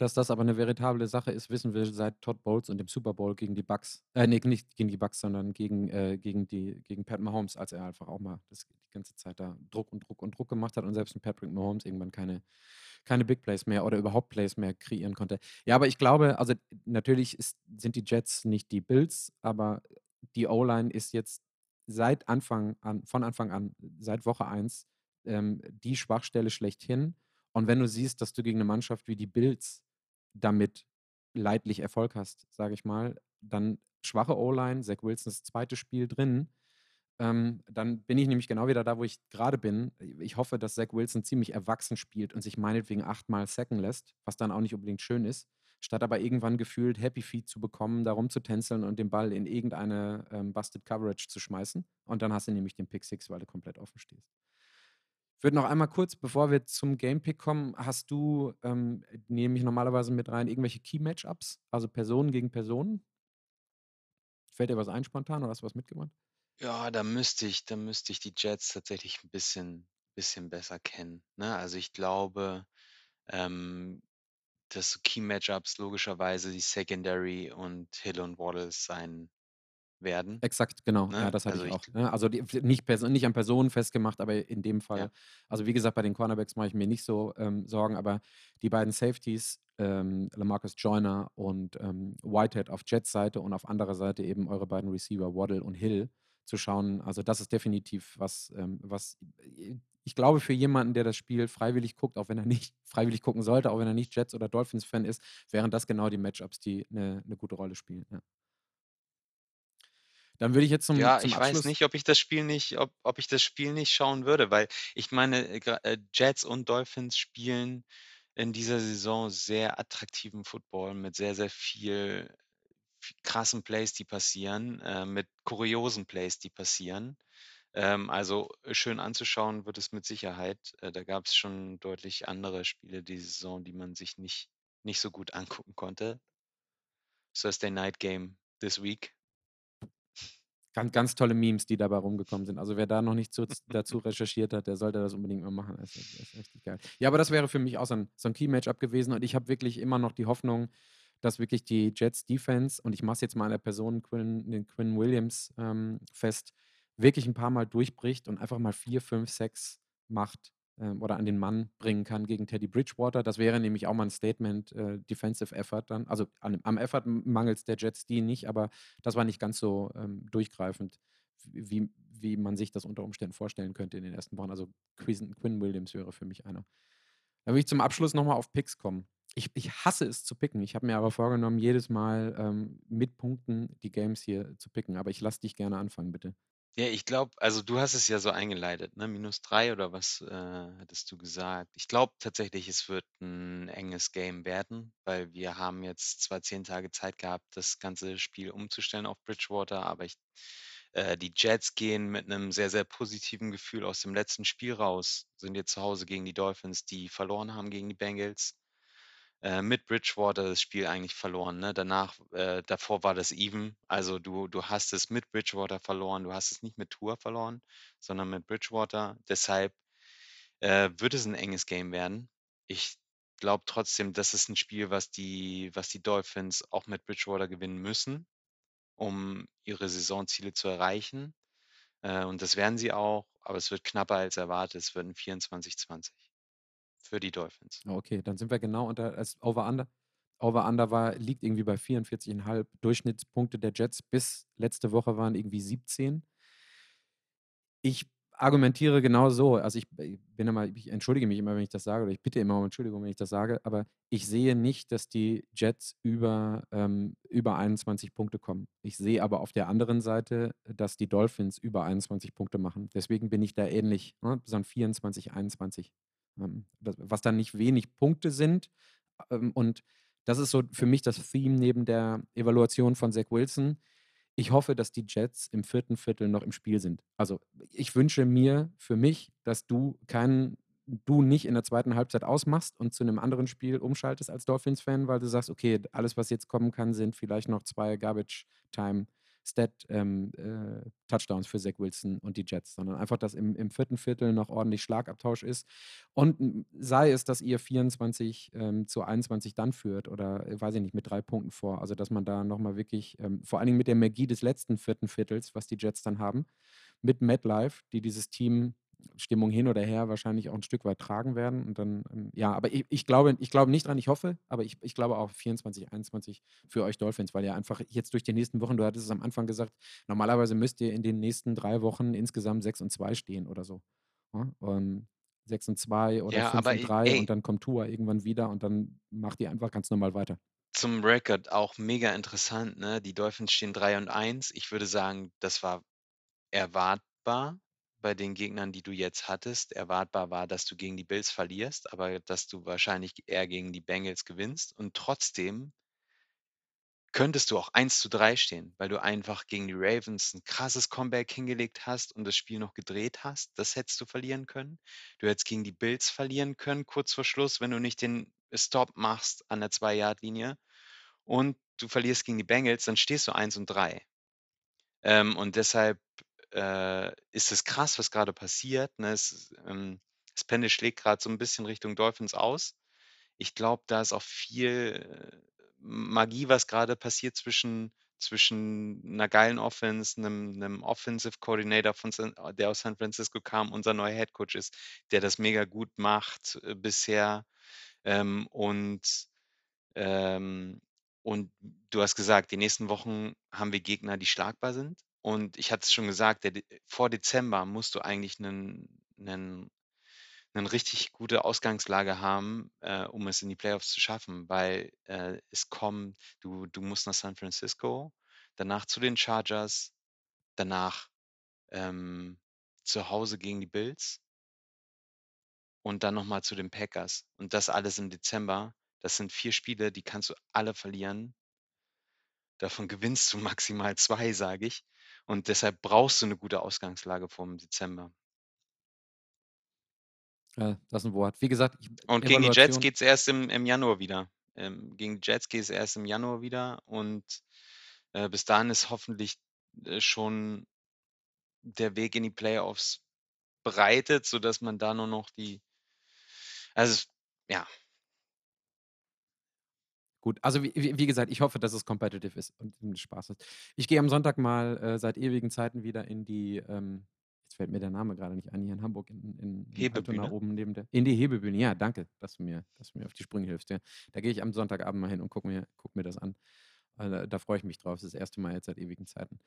[0.00, 3.14] Dass das aber 'ne veritable Sache ist, wissen wir seit Todd Bowles und dem Super
[3.14, 4.02] Bowl gegen die Bucks.
[4.14, 7.72] Äh, ne, nicht gegen die Bucks, sondern gegen äh, gegen die gegen Pat Mahomes, als
[7.72, 10.76] er einfach auch mal das die ganze Zeit da Druck und Druck und Druck gemacht
[10.76, 12.42] hat und selbst 'n Patrick Mahomes irgendwann keine
[13.04, 15.38] keine Big Plays mehr oder überhaupt Plays mehr kreieren konnte.
[15.66, 19.82] Ja, aber ich glaube also, natürlich ist sind die Jets nicht die Bills, aber
[20.36, 21.42] die O-Line ist jetzt
[21.86, 24.86] seit Anfang an von Anfang an, seit Woche 1,
[25.24, 27.14] ähm, die Schwachstelle schlechthin.
[27.54, 29.82] Und wenn du siehst, dass du gegen 'ne Mannschaft wie die Bills
[30.34, 30.86] damit
[31.34, 35.76] leidlich Erfolg hast, sage ich mal, dann schwache O-Line, Zach Wilsons 2.
[35.76, 36.48] Spiel drin,
[37.20, 39.92] ähm, dann bin ich nämlich genau wieder da, wo ich grade bin.
[40.20, 44.36] Ich hoffe, dass Zach Wilson ziemlich erwachsen spielt und sich meinetwegen achtmal sacken lässt, was
[44.36, 45.48] dann auch nicht unbedingt schön ist,
[45.80, 50.26] statt aber irgendwann gefühlt Happy Feet zu bekommen, da rumzutänzeln und den Ball in irgendeine,
[50.32, 51.86] ähm, Busted Coverage zu schmeißen.
[52.06, 54.43] Und dann hast du nämlich den Pick Six, weil du komplett offen stehst.
[55.42, 59.64] Würde noch einmal kurz, bevor wir zum Game Pick kommen hast du, ähm, nehme ich
[59.64, 63.04] normalerweise mit rein, irgendwelche Key Matchups, also Personen gegen Personen?
[64.52, 66.10] Fällt dir was ein spontan oder hast du was mitgebracht?
[66.60, 71.24] Ja, da müsste ich da müsste ich die Jets tatsächlich 'n bisschen bisschen besser kennen,
[71.36, 71.56] ne?
[71.56, 72.64] Also, ich glaube,
[73.28, 74.02] ähm,
[74.70, 79.30] dass so Key Matchups logischerweise die Secondary und Hill und Waddles sein
[80.00, 81.14] werden, Exakt, genau.
[81.18, 81.30] Ja, ne?
[81.30, 82.12] das hatte Also, ich ich auch, gl ne?
[82.12, 85.06] Also, die nicht nicht an Personen festgemacht, aber in dem Ja.
[85.06, 85.10] Fall
[85.48, 88.20] also, wie gesagt, bei den Cornerbacks mache ich mir nicht so, ähm, Sorgen, aber
[88.62, 94.22] die beiden Safeties, ähm, LaMarcus Joyner und, ähm, Whitehead auf Jets-Seite und auf anderer Seite
[94.22, 96.10] eben eure beiden Receiver Waddle und Hill
[96.44, 97.00] zu schauen.
[97.00, 101.48] Also, das ist definitiv was, ähm, was i ich glaube, für jemanden, der das Spiel
[101.48, 104.50] freiwillig guckt, auch wenn er nicht freiwillig gucken sollte, auch wenn er nicht Jets oder
[104.50, 108.20] Dolphins-Fan ist, wären das genau die Matchups, die 'ne 'ne gute Rolle spielen, ja.
[110.38, 112.44] Dann würde ich jetzt zum Ja, zum ich weiß Abschluss nicht, ob ich das Spiel
[112.44, 116.44] nicht ob ob ich das Spiel nicht schauen würde, weil ich meine, äh, äh, Jets
[116.44, 117.84] und Dolphins spielen
[118.34, 122.34] in dieser Saison sehr attraktiven Football mit sehr, sehr viel
[123.22, 127.16] krassen Plays, die passieren, äh, mit kuriosen Plays, die passieren.
[127.74, 130.58] Ähm, also, schön anzuschauen wird es mit Sicherheit.
[130.82, 134.48] Äh, da gab's schon deutlich andere Spiele diese Saison, die man sich nicht
[134.84, 136.20] nicht so gut angucken konnte.
[137.34, 139.14] Thursday Night Game this week.
[140.74, 142.58] Gan ganz tolle Memes, die dabei rumgekommen sind.
[142.58, 145.76] Also, wer da noch nicht zu dazu recherchiert hat, der sollte das unbedingt mal machen.
[145.80, 146.78] Das ist ist richtig geil.
[146.98, 149.22] Ja, aber das wäre für mich auch so 'n so 'n Key Matchup gewesen und
[149.22, 150.68] ich habe wirklich immer noch die Hoffnung,
[151.20, 154.50] dass wirklich die Jets Defense und ich mache es jetzt mal an der Person Quinn
[154.50, 156.52] den Quinn Williams, ähm, fest,
[156.96, 160.52] wirklich 'n paarmal durchbricht und einfach mal 4, 5 Sacks macht,
[161.00, 163.22] oder an den Mann bringen kann gegen Teddy Bridgewater.
[163.22, 166.06] Das wäre nämlich auch mal 'n Statement, äh, Defensive Effort dann.
[166.08, 168.70] Also, an am Effort m mangelt's der Jets D nicht, aber
[169.02, 171.00] das war nicht ganz so, ähm, durchgreifend,
[171.44, 174.50] wie wie man sich das unter Umständen vorstellen könnte in den ersten Wochen.
[174.50, 176.64] Also, Quisen Quinn Williams wäre für mich einer.
[177.46, 179.06] Dann will ich zum Abschluss noch mal auf Picks kommen.
[179.36, 180.62] Ich ich hasse es zu picken.
[180.62, 184.96] Ich habe mir aber vorgenommen, jedes Mal, ähm, mit Punkten die Games hier zu picken,
[184.98, 186.34] aber ich lasse dich gerne anfangen, bitte.
[186.78, 189.06] Ja, ich glaube also, du hast es ja so eingeleitet, ne?
[189.06, 190.34] -3 oder was, äh,
[190.80, 191.70] hattest du gesagt?
[191.76, 196.64] Ich glaube tatsächlich, es wird 'n enges Game werden, weil wir haben jetzt zwar 10
[196.64, 200.16] Tage Zeit gehabt, das ganze Spiel umzustellen auf Bridgewater, aber ich
[200.92, 205.26] äh, die Jets gehen mit 'nem sehr, sehr positiven Gefühl aus dem letzten Spiel raus,
[205.36, 208.52] sind jetzt zu Hause gegen die Dolphins, die verloren haben gegen die Bengals.
[209.44, 211.74] Äh, mit Bridgewater das Spiel eigentlich verloren, ne?
[211.74, 213.76] Danach äh, davor war das even.
[213.88, 216.24] Also, du du hast es mit Bridgewater verloren.
[216.24, 217.60] Du hast es nicht mit Tua verloren,
[218.00, 219.18] sondern mit Bridgewater.
[219.28, 219.74] Deshalb,
[220.60, 222.30] äh, wird es 'n enges Game werden.
[222.68, 222.96] Ich
[223.38, 227.78] glaube trotzdem, das ist 'n Spiel, was die was die Dolphins auch mit Bridgewater gewinnen
[227.78, 228.26] müssen,
[228.96, 231.34] um ihre Saisonziele zu erreichen.
[232.02, 234.82] Äh, und das werden sie auch, aber es wird knapper als erwartet.
[234.82, 236.12] Es wird 'n 24:20
[237.08, 237.86] für die Dolphins.
[237.86, 239.86] Okay, dann sind wir genau unter es Over-Under
[240.38, 242.78] Over-Under war liegt irgendwie bei 44,5.
[242.80, 246.24] Durchschnittspunkte der Jets bis letzte Woche waren irgendwie 17.
[247.82, 249.56] Ich argumentiere genau so.
[249.56, 252.40] Also, ich bin immer ich entschuldige mich immer, wenn ich das sage oder ich bitte
[252.40, 256.64] immer um Entschuldigung, wenn ich das sage, aber ich sehe nicht, dass die Jets über
[256.72, 258.66] ähm, über 21 Punkte kommen.
[258.82, 262.88] Ich sehe aber auf der anderen Seite, dass die Dolphins über 21 Punkte machen.
[262.94, 265.92] Deswegen bin ich da ähnlich, ne, so 'n 24, 21.
[266.38, 268.70] Ähm, was dann nicht wenig Punkte sind.
[269.30, 269.82] Ähm, und
[270.26, 273.78] das ist so für mich das Theme neben der Evaluation von Zach Wilson.
[274.36, 275.96] Ich hoffe, dass die Jets im 4.
[275.98, 277.02] Viertel noch im Spiel sind.
[277.18, 277.40] Also,
[277.72, 280.58] ich wünsche mir für mich, dass du keinen
[281.06, 281.96] du nicht in der 2.
[281.96, 286.16] Halbzeit ausmachst und zu 'nem anderen Spiel umschaltest als Dolphins-Fan, weil du sagst: „Okay, alles,
[286.18, 289.06] was jetzt kommen kann, sind vielleicht noch 2 Garbage-Time
[289.44, 293.70] Stat ähm, äh, Touchdowns für Zach Wilson und die Jets, sondern einfach, dass im, im
[293.70, 295.68] vierten Viertel noch ordentlich Schlagabtausch ist.
[296.14, 300.82] Und sei es, dass ihr 24 ähm, zu 21 dann führt oder äh, weiß ich
[300.82, 301.80] nicht, mit drei Punkten vor.
[301.80, 304.78] Also, dass man da nochmal wirklich, ähm, vor allen Dingen mit der Magie des letzten
[304.78, 306.46] vierten Viertels, was die Jets dann haben,
[307.02, 308.74] mit MetLife, die dieses Team
[309.16, 311.64] Stimmung hin oder her wahrscheinlich auch ein Stück weit tragen werden.
[311.66, 314.64] Und dann, ähm, ja, aber ich, ich, glaube, ich glaube nicht dran, ich hoffe, aber
[314.64, 318.32] ich, ich glaube auch 24, 21 für euch Dolphins, weil ihr einfach jetzt durch die
[318.32, 319.72] nächsten Wochen, du hattest es am Anfang gesagt,
[320.08, 323.82] normalerweise müsst ihr in den nächsten drei Wochen insgesamt 6 und 2 stehen oder so.
[324.34, 324.50] Ja?
[324.60, 325.06] Um,
[325.46, 328.24] 6 und 2 oder Ja, 5 aber und 3 ey, und dann kommt Tua irgendwann
[328.24, 330.38] wieder und dann macht ihr einfach ganz normal weiter.
[330.72, 333.00] zum Record auch mega interessant, ne?
[333.00, 334.50] Die Dolphins stehen 3 und 1.
[334.52, 335.82] Ich würde sagen, das war
[336.52, 337.58] erwartbar
[338.04, 339.72] bei den Gegnern, die du jetzt hattest.
[339.72, 343.80] Erwartbar war, dass du gegen die Bills verlierst, aber dass du wahrscheinlich eher gegen die
[343.80, 344.76] Bengals gewinnst.
[344.76, 345.72] Und trotzdem
[347.12, 350.90] könntest du auch 1 zu 3 stehen, weil du einfach gegen die Ravens ein krasses
[350.90, 353.52] Comeback hingelegt hast und das Spiel noch gedreht hast.
[353.54, 354.78] Das hättest du verlieren können.
[355.18, 358.90] Du hättest gegen die Bills verlieren können, kurz vor Schluss, wenn du nicht den Stop
[358.96, 360.58] machst an der 2-Yard-Linie.
[361.24, 364.04] Und du verlierst gegen die Bengals, dann stehst du 1 und 3.
[365.04, 365.98] Ähm, und deshalb
[366.54, 368.96] äh, ist es krass, was gerade passiert.
[368.98, 369.12] Ne?
[369.12, 370.00] Es, ähm,
[370.34, 372.76] das Pendel schlägt gerade so ein bisschen Richtung Dolphins aus.
[373.38, 375.36] Ich glaube, da ist auch viel äh,
[375.78, 382.34] Magie, was gerade passiert zwischen, zwischen einer geilen Offense, einem, einem Offensive Coordinator, von San,
[382.52, 384.76] der aus San Francisco kam, unser neuer Head Coach ist,
[385.10, 387.44] der das mega gut macht äh, bisher.
[388.04, 389.26] Ähm, und,
[389.96, 390.80] ähm,
[391.22, 391.52] und
[391.90, 395.00] du hast gesagt, die nächsten Wochen haben wir Gegner, die schlagbar sind.
[395.24, 399.70] Und ich hatte es schon gesagt, der, De- vor Dezember musst du eigentlich einen, einen
[400.54, 405.38] eine richtig gute Ausgangslage haben, äh, um es in die Playoffs zu schaffen, weil äh,
[405.50, 408.12] es kommt, du, du musst nach San Francisco,
[408.56, 409.92] danach zu den Chargers,
[410.56, 411.08] danach
[411.72, 412.38] ähm,
[412.84, 414.20] zu Hause gegen die Bills
[415.82, 417.24] und dann nochmal zu den Packers.
[417.36, 418.74] Und das alles im Dezember.
[419.00, 421.32] Das sind vier Spiele, die kannst du alle verlieren.
[422.58, 424.84] Davon gewinnst du maximal zwei, sage ich.
[425.26, 428.12] Und deshalb brauchst du eine gute Ausgangslage vom Dezember.
[430.56, 431.40] Ja, das ist ein Wort.
[431.40, 434.30] Wie gesagt, ich, Und gegen die Jets geht es erst im, im Januar wieder.
[434.54, 436.82] Ähm, gegen die Jets geht es erst im Januar wieder.
[436.86, 437.24] Und
[438.12, 439.38] äh, bis dahin ist hoffentlich
[439.84, 440.66] äh, schon
[441.62, 443.00] der Weg in die Playoffs
[443.64, 445.60] bereitet, sodass man da nur noch die.
[446.74, 447.06] Also,
[447.48, 447.66] ja,
[450.24, 453.44] Gut, also wie, wie gesagt, ich hoffe, dass es competitive ist und Spaß ist.
[453.76, 457.04] Ich gehe am Sonntag mal äh, seit ewigen Zeiten wieder in die, ähm,
[457.42, 460.30] jetzt fällt mir der Name gerade nicht ein, hier in Hamburg, in, in, Altona Hebebühne.
[460.30, 461.58] oben neben der, in die Hebebühne.
[461.58, 463.68] Ja, danke, dass du mir, dass du mir auf die Sprünge hilfst.
[463.68, 463.80] Ja.
[464.12, 466.34] Da gehe ich am Sonntagabend mal hin und gucke mir, guck mir das an.
[466.96, 467.96] Also, da freue ich mich drauf.
[467.96, 469.40] Das ist das erste Mal jetzt seit ewigen Zeiten.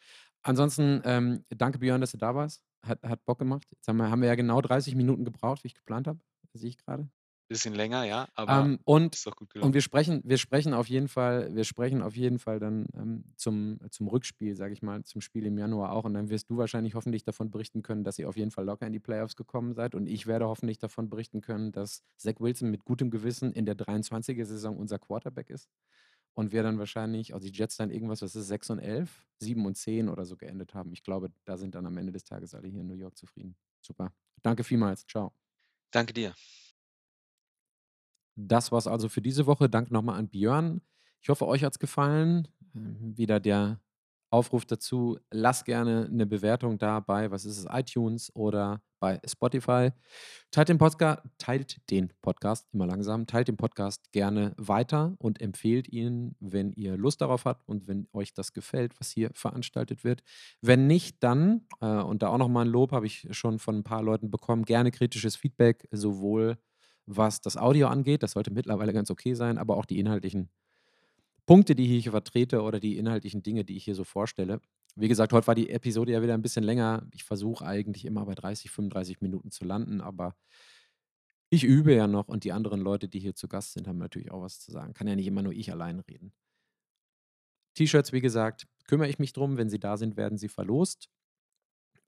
[0.43, 2.61] Ansonsten, ähm, danke Björn, dass du da warst.
[2.83, 3.65] Hat, hat Bock gemacht.
[3.71, 6.19] Jetzt haben wir, haben wir ja genau 30 Minuten gebraucht, wie ich geplant habe.
[6.53, 7.09] Sehe ich gerade.
[7.47, 9.73] Bisschen länger, ja, aber Ähm, und, ist doch gut und gelaufen.
[9.73, 13.79] wir sprechen, wir sprechen auf jeden Fall, wir sprechen auf jeden Fall dann ähm, zum,
[13.89, 16.05] zum Rückspiel, sage ich mal, zum Spiel im Januar auch.
[16.05, 18.85] Und dann wirst du wahrscheinlich hoffentlich davon berichten können, dass ihr auf jeden Fall locker
[18.87, 19.95] in die Playoffs gekommen seid.
[19.95, 23.75] Und ich werde hoffentlich davon berichten können, dass Zach Wilson mit gutem Gewissen in der
[23.75, 25.69] 23er-Saison unser Quarterback ist.
[26.35, 29.65] Und wir dann wahrscheinlich, also die Jets dann irgendwas, was ist 6 und 11, 7
[29.65, 30.93] und 10 oder so geendet haben.
[30.93, 33.57] Ich glaube, da sind dann am Ende des Tages alle hier in New York zufrieden.
[33.81, 34.13] Super.
[34.43, 35.05] Danke vielmals.
[35.07, 35.33] Ciao.
[35.91, 36.33] Danke dir.
[38.37, 39.67] Das war's also für diese Woche.
[39.67, 40.81] Danke nochmal an Björn.
[41.21, 42.47] Ich hoffe, euch hat's gefallen.
[42.75, 43.81] Ähm, Wieder der
[44.29, 49.91] Aufruf dazu, lasst gerne eine Bewertung da bei, was ist es, iTunes oder bei Spotify.
[50.51, 55.87] Teilt den, Podca teilt den Podcast, immer langsam, teilt den Podcast gerne weiter und empfehlt
[55.87, 60.23] ihn, wenn ihr Lust darauf habt und wenn euch das gefällt, was hier veranstaltet wird.
[60.61, 63.83] Wenn nicht, dann, äh, und da auch nochmal ein Lob habe ich schon von ein
[63.83, 66.57] paar Leuten bekommen, gerne kritisches Feedback, sowohl
[67.07, 70.49] was das Audio angeht, das sollte mittlerweile ganz okay sein, aber auch die inhaltlichen
[71.45, 74.59] Punkte, die ich hier vertrete oder die inhaltlichen Dinge, die ich hier so vorstelle.
[74.95, 77.07] Wie gesagt, heute war die Episode ja wieder ein bisschen länger.
[77.13, 80.35] Ich versuche eigentlich immer bei 30, 35 Minuten zu landen, aber
[81.49, 84.31] ich übe ja noch und die anderen Leute, die hier zu Gast sind, haben natürlich
[84.31, 84.93] auch was zu sagen.
[84.93, 86.33] Kann ja nicht immer nur ich allein reden.
[87.75, 89.55] T-Shirts, wie gesagt, kümmere ich mich drum.
[89.55, 91.09] Wenn sie da sind, werden sie verlost.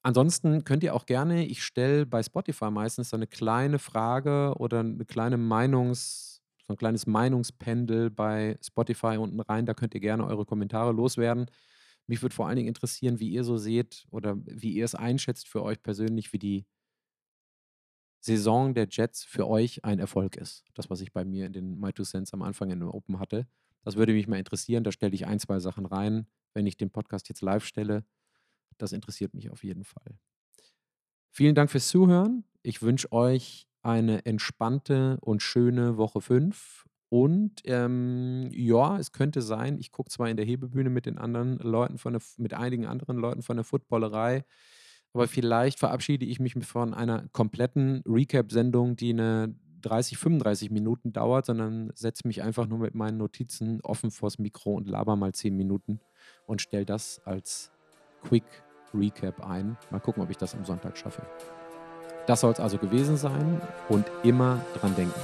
[0.01, 4.79] Ansonsten könnt ihr auch gerne, ich stelle bei Spotify meistens so eine kleine Frage oder
[4.79, 9.65] eine kleine Meinungs, so ein kleines Meinungspendel bei Spotify unten rein.
[9.65, 11.47] Da könnt ihr gerne eure Kommentare loswerden.
[12.07, 15.47] Mich würde vor allen Dingen interessieren, wie ihr so seht oder wie ihr es einschätzt
[15.49, 16.65] für euch persönlich, wie die
[18.21, 20.63] Saison der Jets für euch ein Erfolg ist.
[20.73, 23.19] Das, was ich bei mir in den My Two Cents am Anfang in den Open
[23.19, 23.47] hatte.
[23.83, 24.83] Das würde mich mal interessieren.
[24.83, 26.27] Da stelle ich ein, zwei Sachen rein.
[26.53, 28.03] wenn ich den Podcast jetzt live stelle.
[28.81, 30.17] Das interessiert mich auf jeden Fall.
[31.31, 32.43] Vielen Dank fürs Zuhören.
[32.63, 36.85] Ich wünsche euch eine entspannte und schöne Woche 5.
[37.09, 41.57] Und ähm, ja, es könnte sein, ich gucke zwar in der Hebebühne mit den anderen
[41.57, 44.45] Leuten von der, mit einigen anderen Leuten von der Footballerei,
[45.13, 51.47] aber vielleicht verabschiede ich mich von einer kompletten Recap-Sendung, die eine 30, 35 Minuten dauert,
[51.47, 55.55] sondern setze mich einfach nur mit meinen Notizen offen vors Mikro und laber mal 10
[55.55, 55.99] Minuten
[56.45, 57.71] und stelle das als
[58.21, 58.43] Quick
[58.93, 59.77] Recap ein.
[59.89, 61.21] Mal gucken, ob ich das am Sonntag schaffe.
[62.27, 65.19] Das soll es also gewesen sein und immer dran denken.